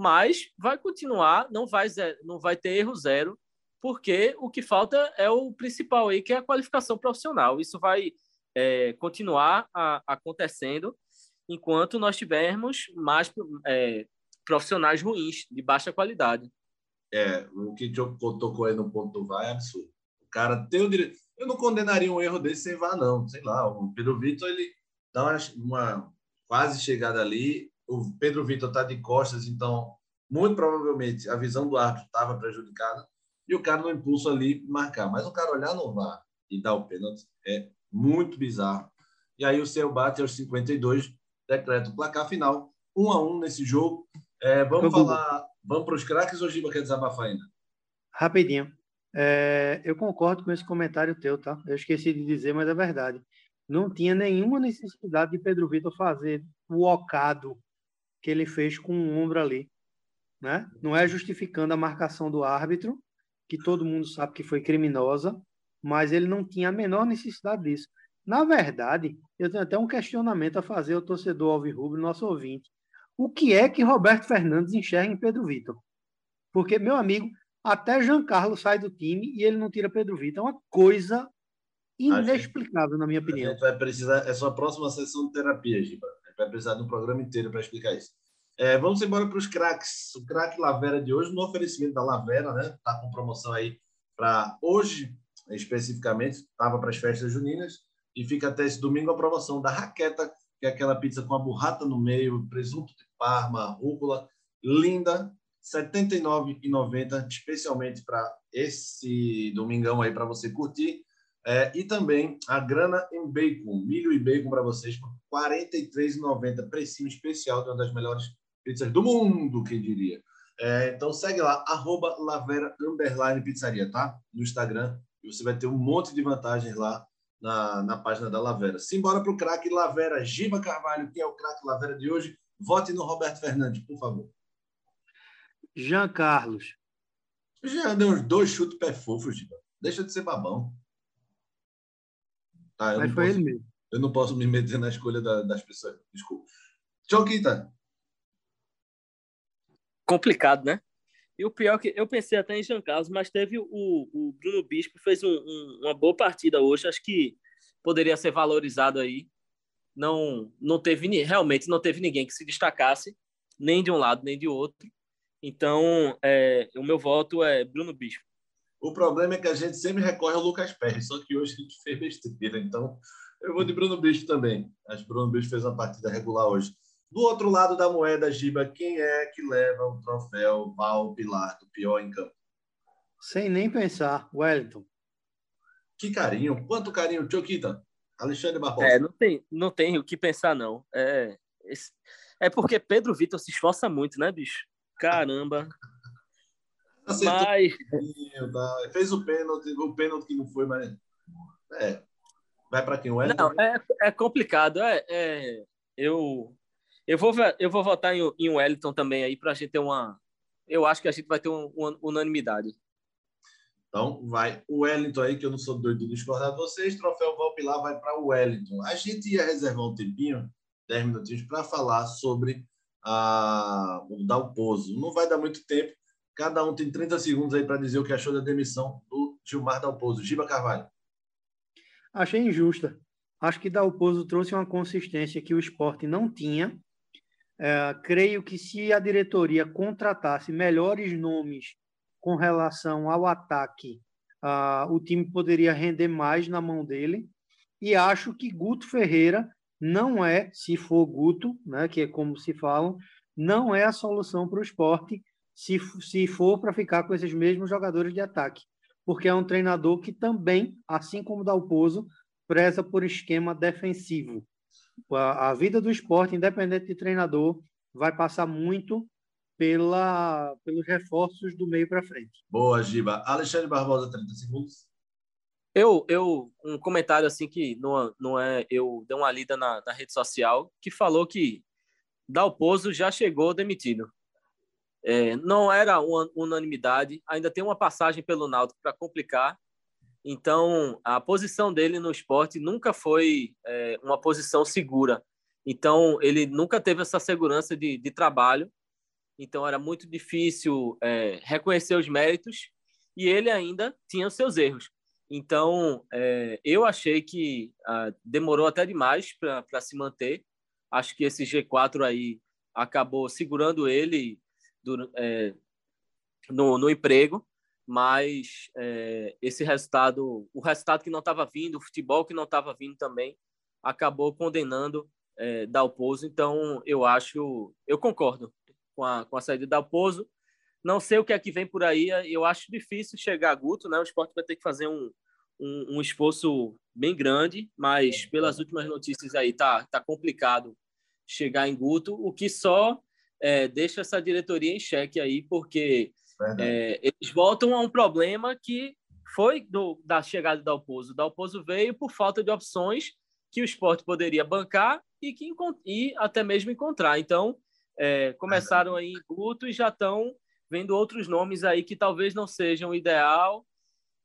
mas 0.02 0.50
vai 0.58 0.80
continuar, 0.80 1.48
não 1.52 1.68
vai, 1.68 1.86
não 2.24 2.40
vai 2.40 2.58
ter 2.58 2.70
erro 2.70 2.96
zero, 2.96 3.38
porque 3.80 4.36
o 4.40 4.50
que 4.50 4.64
falta 4.64 4.98
é 5.16 5.30
o 5.30 5.54
principal 5.54 6.10
aí, 6.10 6.24
que 6.24 6.34
é 6.34 6.38
a 6.38 6.42
qualificação 6.42 6.98
profissional. 6.98 7.62
Isso 7.62 7.80
vai 7.80 8.12
é, 8.58 8.94
continuar 8.94 9.70
a, 9.72 10.02
acontecendo 10.08 10.98
enquanto 11.48 12.00
nós 12.00 12.18
tivermos 12.18 12.92
mais 12.96 13.32
é, 13.68 14.08
profissionais 14.44 15.04
ruins, 15.04 15.46
de 15.52 15.62
baixa 15.62 15.94
qualidade. 15.94 16.52
É, 17.14 17.48
o 17.54 17.76
que 17.76 17.94
tocou 17.94 18.66
aí 18.66 18.74
no 18.74 18.90
ponto 18.90 19.20
do 19.20 19.28
VAR 19.28 19.46
é 19.46 19.52
absurdo. 19.52 19.88
O 20.24 20.30
cara 20.32 20.66
tem 20.68 20.82
o 20.82 20.90
direito. 20.90 21.20
Eu 21.38 21.46
não 21.46 21.58
condenaria 21.58 22.12
um 22.12 22.20
erro 22.20 22.40
desse 22.40 22.64
sem 22.64 22.76
VAR, 22.76 22.98
não. 22.98 23.28
Sei 23.28 23.44
lá, 23.44 23.68
o 23.68 23.94
Pedro 23.94 24.20
Vitor, 24.20 24.50
ele 24.50 24.68
dá 25.14 25.26
uma, 25.26 25.38
uma 25.58 26.14
quase 26.48 26.82
chegada 26.82 27.22
ali. 27.22 27.71
O 27.92 28.10
Pedro 28.18 28.46
Vitor 28.46 28.70
está 28.70 28.84
de 28.84 29.02
costas, 29.02 29.46
então, 29.46 29.94
muito 30.30 30.56
provavelmente, 30.56 31.30
a 31.30 31.36
visão 31.36 31.68
do 31.68 31.76
árbitro 31.76 32.06
estava 32.06 32.40
prejudicada 32.40 33.06
e 33.50 33.54
o 33.54 33.62
cara 33.62 33.82
no 33.82 33.92
impulso 33.92 34.30
ali 34.30 34.66
marcar. 34.66 35.12
Mas 35.12 35.26
o 35.26 35.32
cara 35.34 35.52
olhar 35.52 35.76
no 35.76 35.94
VAR 35.94 36.24
e 36.50 36.62
dar 36.62 36.74
o 36.74 36.86
pênalti 36.86 37.28
é 37.46 37.68
muito 37.92 38.38
bizarro. 38.38 38.90
E 39.38 39.44
aí 39.44 39.60
o 39.60 39.66
seu 39.66 39.92
bate 39.92 40.22
aos 40.22 40.38
52, 40.38 41.14
decreta 41.50 41.90
o 41.90 41.96
placar 41.96 42.30
final, 42.30 42.74
um 42.96 43.12
a 43.12 43.22
um 43.22 43.40
nesse 43.40 43.66
jogo. 43.66 44.08
É, 44.42 44.64
vamos 44.64 44.90
falar, 44.94 45.46
vamos 45.62 45.84
para 45.84 45.96
os 45.96 46.06
craques 46.06 46.42
ou 46.42 46.50
Giba 46.50 46.72
quer 46.72 46.82
desabafar 46.82 47.26
ainda? 47.26 47.44
Rapidinho. 48.14 48.72
É, 49.14 49.82
eu 49.84 49.98
concordo 49.98 50.46
com 50.46 50.52
esse 50.54 50.66
comentário 50.66 51.20
teu, 51.20 51.38
tá? 51.38 51.62
Eu 51.68 51.76
esqueci 51.76 52.14
de 52.14 52.26
dizer, 52.26 52.54
mas 52.54 52.70
é 52.70 52.74
verdade. 52.74 53.22
Não 53.68 53.94
tinha 53.94 54.16
nenhuma 54.16 54.62
necessidade 54.62 55.32
de 55.32 55.40
Pedro 55.40 55.68
Vitor 55.68 55.94
fazer 55.94 56.42
o 56.70 56.88
ocado 56.88 57.58
que 58.22 58.30
ele 58.30 58.46
fez 58.46 58.78
com 58.78 58.94
o 58.94 59.18
ombro 59.18 59.40
ali. 59.40 59.70
Né? 60.42 60.70
Não 60.82 60.96
é 60.96 61.08
justificando 61.08 61.74
a 61.74 61.78
marcação 61.78 62.30
do 62.30 62.44
árbitro, 62.44 62.98
que 63.48 63.58
todo 63.58 63.86
mundo 63.86 64.08
sabe 64.08 64.34
que 64.34 64.44
foi 64.44 64.62
criminosa, 64.62 65.40
mas 65.84 66.12
ele 66.12 66.28
não 66.28 66.48
tinha 66.48 66.70
a 66.70 66.72
menor 66.72 67.06
necessidade 67.06 67.64
disso. 67.64 67.88
Na 68.26 68.44
verdade, 68.44 69.18
eu 69.38 69.52
tenho 69.52 69.64
até 69.64 69.78
um 69.78 69.88
questionamento 69.88 70.58
a 70.58 70.62
fazer 70.62 70.94
ao 70.94 71.02
torcedor 71.02 71.54
Alvirrubro, 71.54 72.00
nosso 72.00 72.26
ouvinte. 72.26 72.70
O 73.18 73.30
que 73.30 73.54
é 73.54 73.68
que 73.68 73.84
Roberto 73.84 74.26
Fernandes 74.26 74.74
enxerga 74.74 75.12
em 75.12 75.18
Pedro 75.18 75.46
Vitor? 75.46 75.78
Porque, 76.52 76.80
meu 76.80 76.96
amigo, 76.96 77.30
até 77.64 78.02
Jean 78.02 78.24
Carlos 78.26 78.62
sai 78.62 78.80
do 78.80 78.90
time 78.90 79.34
e 79.36 79.44
ele 79.44 79.58
não 79.58 79.70
tira 79.70 79.90
Pedro 79.90 80.18
Vitor. 80.18 80.48
É 80.48 80.52
uma 80.52 80.60
coisa 80.70 81.28
inexplicável, 82.00 82.98
na 82.98 83.06
minha 83.06 83.20
opinião. 83.20 83.52
Gente 83.52 83.60
vai 83.60 83.78
precisar, 83.78 84.28
é 84.28 84.34
só 84.34 84.48
a 84.48 84.56
próxima 84.56 84.90
sessão 84.90 85.28
de 85.28 85.34
terapia, 85.34 85.84
Giba. 85.84 86.08
Vai 86.42 86.50
precisar 86.50 86.74
de 86.74 86.82
um 86.82 86.88
programa 86.88 87.22
inteiro 87.22 87.52
para 87.52 87.60
explicar 87.60 87.94
isso. 87.94 88.12
É, 88.58 88.76
vamos 88.76 89.00
embora 89.04 89.28
para 89.28 89.38
os 89.38 89.46
craques. 89.46 90.16
O 90.16 90.26
craque 90.26 90.60
Lavera 90.60 91.00
de 91.00 91.14
hoje, 91.14 91.32
no 91.32 91.44
oferecimento 91.44 91.94
da 91.94 92.04
Lavera, 92.04 92.52
né? 92.52 92.76
Tá 92.84 93.00
com 93.00 93.12
promoção 93.12 93.54
aí 93.54 93.80
para 94.18 94.58
hoje, 94.60 95.16
especificamente, 95.50 96.38
estava 96.38 96.80
para 96.80 96.90
as 96.90 96.98
festas 96.98 97.32
juninas 97.32 97.82
e 98.16 98.26
fica 98.26 98.48
até 98.48 98.66
esse 98.66 98.82
domingo 98.82 99.12
a 99.12 99.16
promoção 99.16 99.62
da 99.62 99.70
raqueta, 99.70 100.34
que 100.60 100.66
é 100.66 100.70
aquela 100.70 100.96
pizza 100.96 101.22
com 101.22 101.36
a 101.36 101.40
burrata 101.40 101.86
no 101.86 102.00
meio, 102.00 102.48
presunto 102.50 102.92
de 102.96 103.04
parma, 103.20 103.74
rúcula, 103.74 104.28
linda, 104.64 105.32
R$ 105.74 105.84
79,90, 105.84 107.28
especialmente 107.28 108.04
para 108.04 108.36
esse 108.52 109.52
domingão 109.54 110.02
aí 110.02 110.12
para 110.12 110.26
você 110.26 110.50
curtir. 110.50 111.04
É, 111.46 111.72
e 111.76 111.84
também 111.84 112.38
a 112.48 112.60
grana 112.60 113.08
em 113.12 113.28
bacon, 113.28 113.84
milho 113.86 114.14
e 114.14 114.20
bacon 114.20 114.50
para 114.50 114.62
vocês 114.62 114.98
por 115.00 115.10
R$ 115.10 115.68
43,90, 115.72 116.70
precinho 116.70 117.08
especial 117.08 117.64
de 117.64 117.70
uma 117.70 117.78
das 117.78 117.94
melhores 117.94 118.26
pizzas 118.64 118.92
do 118.92 119.02
mundo, 119.02 119.64
quem 119.64 119.82
diria. 119.82 120.22
É, 120.60 120.94
então 120.96 121.12
segue 121.12 121.42
lá, 121.42 121.64
arroba 121.68 122.16
Lavera 122.20 122.76
Pizzaria, 123.44 123.90
tá? 123.90 124.16
No 124.32 124.44
Instagram. 124.44 125.00
E 125.24 125.34
você 125.34 125.44
vai 125.44 125.58
ter 125.58 125.66
um 125.66 125.78
monte 125.78 126.14
de 126.14 126.22
vantagens 126.22 126.76
lá 126.76 127.04
na, 127.42 127.82
na 127.82 127.98
página 127.98 128.30
da 128.30 128.40
Lavera. 128.40 128.78
Simbora 128.78 129.22
para 129.22 129.32
o 129.32 129.38
craque 129.38 129.70
Lavera, 129.70 130.24
Giba 130.24 130.62
Carvalho, 130.62 131.12
que 131.12 131.20
é 131.20 131.26
o 131.26 131.34
craque 131.34 131.66
Lavera 131.66 131.98
de 131.98 132.12
hoje. 132.12 132.38
Vote 132.60 132.94
no 132.94 133.04
Roberto 133.04 133.40
Fernandes, 133.40 133.84
por 133.84 133.98
favor. 133.98 134.30
Jean 135.76 136.08
Carlos. 136.10 136.76
Já 137.64 137.96
deu 137.96 138.10
uns 138.10 138.22
dois 138.22 138.50
chutes 138.52 138.78
pé 138.78 138.94
fofo, 138.94 139.32
Giba. 139.32 139.56
Deixa 139.82 140.04
de 140.04 140.14
ser 140.14 140.22
babão. 140.22 140.72
Tá, 142.82 142.98
Mas 142.98 143.14
foi 143.14 143.28
posso, 143.28 143.38
ele 143.38 143.44
mesmo. 143.44 143.68
Eu 143.92 144.00
não 144.00 144.12
posso 144.12 144.36
me 144.36 144.48
meter 144.48 144.80
na 144.80 144.90
escolha 144.90 145.22
da, 145.22 145.44
das 145.44 145.62
pessoas. 145.62 146.00
Desculpa. 146.12 146.48
Choquita. 147.08 147.72
Complicado, 150.04 150.66
né? 150.66 150.82
E 151.38 151.46
o 151.46 151.52
pior 151.52 151.76
é 151.76 151.78
que 151.78 151.94
eu 151.96 152.08
pensei 152.08 152.40
até 152.40 152.58
em 152.58 152.64
Jean 152.64 152.82
Carlos, 152.82 153.08
mas 153.08 153.30
teve 153.30 153.60
o, 153.60 153.68
o 153.72 154.34
Bruno 154.34 154.64
Bispo 154.64 154.98
fez 154.98 155.22
um, 155.22 155.30
um, 155.30 155.80
uma 155.84 155.94
boa 155.94 156.16
partida 156.16 156.60
hoje. 156.60 156.88
Acho 156.88 157.04
que 157.04 157.38
poderia 157.84 158.18
ser 158.18 158.32
valorizado 158.32 159.00
aí. 159.00 159.30
Não, 159.96 160.52
não 160.60 160.82
teve 160.82 161.08
realmente 161.22 161.68
não 161.68 161.80
teve 161.80 162.02
ninguém 162.02 162.26
que 162.26 162.34
se 162.34 162.44
destacasse 162.44 163.16
nem 163.60 163.84
de 163.84 163.92
um 163.92 163.98
lado 163.98 164.24
nem 164.24 164.40
de 164.40 164.48
outro. 164.48 164.90
Então, 165.44 166.18
é, 166.24 166.68
o 166.76 166.82
meu 166.82 166.98
voto 166.98 167.44
é 167.44 167.64
Bruno 167.64 167.94
Bispo. 167.94 168.31
O 168.82 168.92
problema 168.92 169.36
é 169.36 169.38
que 169.38 169.48
a 169.48 169.54
gente 169.54 169.78
sempre 169.78 170.02
recorre 170.02 170.34
ao 170.34 170.42
Lucas 170.42 170.74
Pérez, 170.74 171.08
só 171.08 171.24
que 171.24 171.38
hoje 171.38 171.54
a 171.54 171.62
gente 171.62 171.80
fez 171.84 172.00
besteira. 172.00 172.58
Então, 172.58 172.98
eu 173.44 173.54
vou 173.54 173.64
de 173.64 173.74
Bruno 173.74 174.02
Bispo 174.02 174.26
também. 174.26 174.74
Acho 174.90 175.04
que 175.04 175.08
Bruno 175.08 175.32
Bispo 175.32 175.52
fez 175.52 175.64
uma 175.64 175.78
partida 175.78 176.10
regular 176.10 176.48
hoje. 176.48 176.76
Do 177.12 177.22
outro 177.22 177.50
lado 177.50 177.78
da 177.78 177.90
moeda, 177.90 178.32
Giba, 178.32 178.66
quem 178.66 179.00
é 179.00 179.26
que 179.28 179.44
leva 179.44 179.84
o 179.84 180.02
troféu 180.02 180.74
Val 180.76 181.14
Pilar 181.14 181.60
do 181.60 181.68
pior 181.68 182.00
em 182.00 182.10
campo? 182.10 182.34
Sem 183.20 183.50
nem 183.50 183.70
pensar, 183.70 184.28
Wellington. 184.34 184.84
Que 186.00 186.10
carinho, 186.12 186.66
quanto 186.66 186.92
carinho, 186.92 187.30
Choquita. 187.30 187.86
Alexandre 188.20 188.60
Barbosa. 188.60 188.88
É, 188.88 189.00
não 189.00 189.12
tem, 189.12 189.46
não 189.52 189.70
tem 189.70 189.98
o 189.98 190.04
que 190.04 190.18
pensar, 190.18 190.56
não. 190.56 190.84
É, 190.94 191.38
é 192.40 192.50
porque 192.50 192.80
Pedro 192.80 193.14
Vitor 193.14 193.40
se 193.40 193.52
esforça 193.52 193.90
muito, 193.90 194.20
né, 194.20 194.32
bicho? 194.32 194.66
Caramba. 194.98 195.68
Mas... 197.06 197.20
Tá? 198.52 198.90
Fez 198.92 199.12
o 199.12 199.26
pênalti, 199.26 199.70
o 199.70 199.96
pênalti 199.96 200.28
que 200.28 200.36
não 200.36 200.48
foi, 200.48 200.66
mas. 200.66 200.94
É. 201.74 202.02
Vai 202.72 202.86
para 202.86 202.98
quem? 202.98 203.12
O 203.12 203.18
Não, 203.18 203.52
é, 203.60 203.82
é 204.04 204.12
complicado. 204.12 204.80
É, 204.80 205.06
é, 205.10 205.66
eu, 205.98 206.56
eu, 207.06 207.18
vou, 207.18 207.34
eu 207.60 207.70
vou 207.70 207.84
votar 207.84 208.16
em, 208.16 208.32
em 208.40 208.50
Wellington 208.50 208.94
também 208.94 209.24
aí 209.24 209.36
para 209.36 209.52
a 209.52 209.54
gente 209.54 209.72
ter 209.72 209.80
uma. 209.80 210.18
Eu 210.68 210.86
acho 210.86 211.02
que 211.02 211.08
a 211.10 211.12
gente 211.12 211.28
vai 211.28 211.40
ter 211.40 211.50
um, 211.50 211.72
uma 211.76 211.98
unanimidade. 212.02 212.74
Então, 213.90 214.26
vai 214.26 214.64
o 214.70 214.84
Wellington 214.84 215.22
aí, 215.22 215.38
que 215.38 215.46
eu 215.46 215.52
não 215.52 215.58
sou 215.58 215.78
doido 215.78 216.00
de 216.00 216.08
discordar 216.08 216.52
de 216.52 216.58
vocês. 216.58 216.96
Troféu 216.96 217.36
Valpilar 217.36 217.82
vai 217.82 218.00
para 218.00 218.18
o 218.22 218.28
Wellington. 218.28 218.82
A 218.84 218.96
gente 218.96 219.30
ia 219.30 219.46
reservar 219.46 219.86
um 219.86 219.94
tempinho, 219.94 220.50
10 220.88 221.08
minutinhos, 221.08 221.42
para 221.42 221.62
falar 221.66 222.08
sobre 222.08 222.66
a, 223.04 224.02
o 224.10 224.26
Dalpozo. 224.26 224.98
Não 224.98 225.12
vai 225.12 225.28
dar 225.28 225.38
muito 225.38 225.66
tempo. 225.66 225.92
Cada 226.42 226.66
um 226.66 226.74
tem 226.74 226.92
30 226.92 227.20
segundos 227.20 227.54
aí 227.54 227.64
para 227.64 227.78
dizer 227.78 228.00
o 228.00 228.04
que 228.04 228.12
achou 228.12 228.34
da 228.34 228.40
demissão 228.40 229.00
do 229.12 229.40
Gilmar 229.46 229.80
Dalpozo. 229.80 230.24
Giba 230.24 230.48
Carvalho. 230.48 230.88
Achei 232.12 232.42
injusta. 232.42 233.00
Acho 233.40 233.60
que 233.60 233.70
Dalpozo 233.70 234.26
trouxe 234.26 234.56
uma 234.56 234.66
consistência 234.66 235.40
que 235.40 235.54
o 235.54 235.60
esporte 235.60 236.08
não 236.08 236.28
tinha. 236.34 236.76
É, 237.60 237.94
creio 238.04 238.42
que 238.42 238.58
se 238.58 238.92
a 238.92 238.98
diretoria 238.98 239.68
contratasse 239.68 240.52
melhores 240.52 241.14
nomes 241.14 241.76
com 242.20 242.36
relação 242.36 243.08
ao 243.08 243.28
ataque, 243.28 244.02
uh, 244.44 244.92
o 244.92 245.00
time 245.00 245.24
poderia 245.32 245.72
render 245.72 246.08
mais 246.08 246.48
na 246.48 246.60
mão 246.60 246.84
dele. 246.84 247.30
E 247.80 247.94
acho 247.94 248.34
que 248.34 248.50
Guto 248.50 248.90
Ferreira 248.90 249.48
não 249.80 250.26
é, 250.26 250.50
se 250.54 250.76
for 250.76 251.06
Guto, 251.06 251.56
né, 251.64 251.88
que 251.88 252.02
é 252.02 252.08
como 252.08 252.36
se 252.36 252.52
falam, 252.52 252.98
não 253.38 253.76
é 253.76 253.84
a 253.84 253.92
solução 253.92 254.50
para 254.50 254.58
o 254.58 254.64
esporte 254.64 255.22
se, 255.54 255.80
se 256.02 256.28
for 256.28 256.60
para 256.60 256.74
ficar 256.74 257.04
com 257.04 257.14
esses 257.14 257.34
mesmos 257.34 257.70
jogadores 257.70 258.14
de 258.14 258.22
ataque. 258.22 258.64
Porque 259.06 259.28
é 259.28 259.34
um 259.34 259.44
treinador 259.44 260.00
que 260.00 260.12
também, 260.12 260.78
assim 260.88 261.24
como 261.24 261.44
Dalpozo, 261.44 262.08
preza 262.48 262.84
por 262.84 263.04
esquema 263.04 263.56
defensivo. 263.56 264.46
A, 265.12 265.50
a 265.50 265.54
vida 265.54 265.82
do 265.82 265.90
esporte, 265.90 266.36
independente 266.36 266.86
de 266.86 266.96
treinador, 266.96 267.62
vai 267.94 268.16
passar 268.16 268.46
muito 268.46 269.08
pela, 269.58 270.56
pelos 270.64 270.86
reforços 270.88 271.56
do 271.56 271.68
meio 271.68 271.88
para 271.88 272.04
frente. 272.04 272.44
Boa, 272.50 272.82
Giba. 272.82 273.24
Alexandre 273.26 273.68
Barbosa, 273.68 274.10
30 274.10 274.34
segundos. 274.34 274.88
Eu, 275.74 276.06
eu, 276.10 276.52
um 276.66 276.78
comentário 276.78 277.28
assim 277.28 277.48
que 277.48 277.76
não, 277.78 278.14
não 278.20 278.40
é. 278.40 278.66
Eu 278.70 279.06
dei 279.08 279.16
uma 279.16 279.32
lida 279.32 279.56
na, 279.56 279.82
na 279.86 279.94
rede 279.94 280.12
social 280.12 280.72
que 280.82 280.92
falou 280.92 281.26
que 281.26 281.64
Dalpozo 282.28 282.92
já 282.92 283.10
chegou 283.12 283.54
demitido. 283.54 284.12
É, 285.04 285.36
não 285.38 285.72
era 285.72 286.00
uma 286.00 286.30
unanimidade, 286.36 287.22
ainda 287.28 287.50
tem 287.50 287.64
uma 287.64 287.76
passagem 287.76 288.24
pelo 288.24 288.48
Náutico 288.48 288.80
para 288.82 288.94
complicar. 288.94 289.58
Então, 290.24 291.00
a 291.04 291.20
posição 291.20 291.74
dele 291.74 292.00
no 292.00 292.12
esporte 292.12 292.60
nunca 292.60 292.94
foi 292.94 293.56
é, 293.66 294.00
uma 294.04 294.20
posição 294.20 294.64
segura. 294.64 295.24
Então, 295.66 296.20
ele 296.22 296.46
nunca 296.46 296.80
teve 296.80 297.02
essa 297.02 297.20
segurança 297.20 297.76
de, 297.76 297.98
de 297.98 298.12
trabalho. 298.12 298.72
Então, 299.40 299.68
era 299.68 299.80
muito 299.80 300.08
difícil 300.08 300.98
é, 301.02 301.40
reconhecer 301.44 301.96
os 301.96 302.08
méritos 302.08 302.70
e 303.18 303.28
ele 303.28 303.50
ainda 303.50 303.96
tinha 304.08 304.28
os 304.28 304.36
seus 304.36 304.58
erros. 304.58 304.90
Então, 305.30 306.06
é, 306.14 306.60
eu 306.64 306.86
achei 306.86 307.22
que 307.22 307.72
ah, 307.88 308.14
demorou 308.24 308.68
até 308.68 308.86
demais 308.86 309.34
para 309.40 309.80
se 309.80 309.96
manter. 309.96 310.44
Acho 310.92 311.16
que 311.16 311.24
esse 311.24 311.46
G4 311.46 312.06
aí 312.06 312.40
acabou 312.76 313.30
segurando 313.30 313.88
ele 313.88 314.38
do, 314.84 315.12
é, 315.16 315.54
no, 316.50 316.78
no, 316.78 316.90
emprego, 316.90 317.46
mas 317.86 318.70
é, 318.78 319.36
esse 319.42 319.64
resultado, 319.64 320.48
o 320.54 320.62
resultado 320.62 321.04
que 321.04 321.10
não 321.10 321.20
estava 321.20 321.46
vindo, 321.46 321.76
o 321.76 321.82
futebol 321.82 322.26
que 322.26 322.34
não 322.34 322.44
estava 322.44 322.74
vindo 322.74 322.96
também, 322.96 323.38
acabou 323.84 324.34
condenando 324.34 325.10
é, 325.38 325.66
Dalpozo. 325.66 326.26
Então, 326.26 326.82
eu 326.86 327.06
acho, 327.06 327.74
eu 327.88 327.98
concordo 327.98 328.54
com 328.96 329.04
a, 329.04 329.26
com 329.26 329.38
a 329.38 329.42
saída 329.42 329.66
de 329.66 329.70
Dalpozo. 329.70 330.28
Não 330.84 331.00
sei 331.00 331.20
o 331.20 331.26
que 331.26 331.34
é 331.34 331.40
que 331.40 331.52
vem 331.52 331.66
por 331.66 331.84
aí. 331.84 332.10
Eu 332.32 332.46
acho 332.46 332.72
difícil 332.72 333.18
chegar 333.18 333.52
a 333.52 333.56
Guto, 333.56 333.90
né? 333.90 334.00
O 334.00 334.04
esporte 334.04 334.34
vai 334.36 334.44
ter 334.44 334.56
que 334.56 334.62
fazer 334.62 334.88
um, 334.88 335.12
um, 335.60 335.98
um 335.98 336.02
esforço 336.02 336.76
bem 336.94 337.16
grande, 337.16 337.70
mas 337.78 338.26
pelas 338.26 338.60
últimas 338.60 338.86
notícias 338.88 339.36
aí 339.36 339.54
tá, 339.54 339.86
tá 339.90 340.02
complicado 340.02 340.76
chegar 341.28 341.68
em 341.68 341.76
Guto, 341.76 342.14
o 342.14 342.34
que 342.34 342.50
só 342.50 343.02
é, 343.42 343.68
deixa 343.68 344.02
essa 344.02 344.22
diretoria 344.22 344.76
em 344.76 344.80
xeque 344.80 345.20
aí, 345.20 345.42
porque 345.44 346.14
é, 346.60 347.00
eles 347.02 347.34
voltam 347.34 347.76
a 347.76 347.80
um 347.80 347.90
problema 347.90 348.56
que 348.56 348.96
foi 349.36 349.62
do, 349.62 350.02
da 350.06 350.22
chegada 350.22 350.62
do 350.62 350.66
Dalpozo. 350.66 351.14
O 351.14 351.16
Dalpozo 351.16 351.64
veio 351.64 351.94
por 351.94 352.12
falta 352.12 352.44
de 352.44 352.52
opções 352.52 353.14
que 353.52 353.62
o 353.62 353.66
esporte 353.66 354.04
poderia 354.04 354.44
bancar 354.44 355.02
e, 355.22 355.34
que, 355.34 355.52
e 355.86 356.14
até 356.18 356.44
mesmo 356.44 356.72
encontrar. 356.72 357.20
Então, 357.20 357.58
é, 357.98 358.34
começaram 358.34 358.96
aí 358.96 359.12
em 359.12 359.22
Guto 359.28 359.68
e 359.68 359.74
já 359.74 359.90
estão 359.90 360.34
vendo 360.70 360.92
outros 360.92 361.28
nomes 361.28 361.64
aí 361.64 361.84
que 361.84 361.96
talvez 361.96 362.34
não 362.34 362.48
sejam 362.48 362.92
o 362.92 362.96
ideal. 362.96 363.66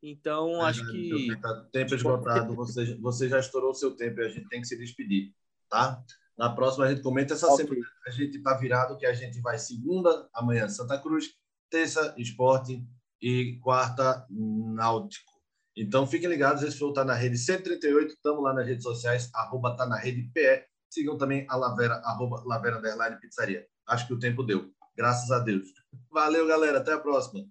Então, 0.02 0.62
acho 0.62 0.86
que. 0.90 1.28
Tempo 1.72 1.94
esgotado, 1.94 2.54
você, 2.54 2.94
você 2.96 3.28
já 3.28 3.40
estourou 3.40 3.70
o 3.70 3.74
seu 3.74 3.96
tempo 3.96 4.20
e 4.20 4.26
a 4.26 4.28
gente 4.28 4.48
tem 4.48 4.60
que 4.60 4.66
se 4.66 4.76
despedir, 4.76 5.32
tá? 5.68 6.02
Na 6.36 6.50
próxima 6.50 6.84
a 6.84 6.88
gente 6.90 7.02
comenta. 7.02 7.34
Essa 7.34 7.46
okay. 7.52 7.66
semana 7.66 7.86
a 8.06 8.10
gente 8.10 8.36
está 8.36 8.54
virado 8.54 8.96
que 8.96 9.06
a 9.06 9.14
gente 9.14 9.40
vai 9.40 9.58
segunda, 9.58 10.28
amanhã 10.34 10.68
Santa 10.68 10.98
Cruz, 10.98 11.30
terça 11.70 12.14
Esporte 12.18 12.84
e 13.20 13.58
quarta 13.62 14.26
Náutico. 14.30 15.32
Então 15.76 16.06
fiquem 16.06 16.28
ligados, 16.28 16.62
esse 16.62 16.78
foi 16.78 16.88
o 16.88 16.92
Tá 16.92 17.04
na 17.04 17.14
Rede 17.14 17.38
138. 17.38 18.14
Estamos 18.14 18.42
lá 18.42 18.54
nas 18.54 18.66
redes 18.66 18.82
sociais, 18.82 19.30
arroba 19.34 19.76
Tá 19.76 19.86
na 19.86 19.96
Rede 19.96 20.30
PE. 20.32 20.64
Sigam 20.90 21.18
também 21.18 21.46
a 21.48 21.56
Lavera, 21.56 22.00
arroba 22.04 22.42
Lavera 22.46 22.78
Underline 22.78 23.18
Pizzaria. 23.20 23.66
Acho 23.86 24.06
que 24.06 24.14
o 24.14 24.18
tempo 24.18 24.42
deu. 24.42 24.70
Graças 24.96 25.30
a 25.30 25.38
Deus. 25.38 25.68
Valeu, 26.10 26.46
galera. 26.46 26.78
Até 26.78 26.94
a 26.94 26.98
próxima. 26.98 27.44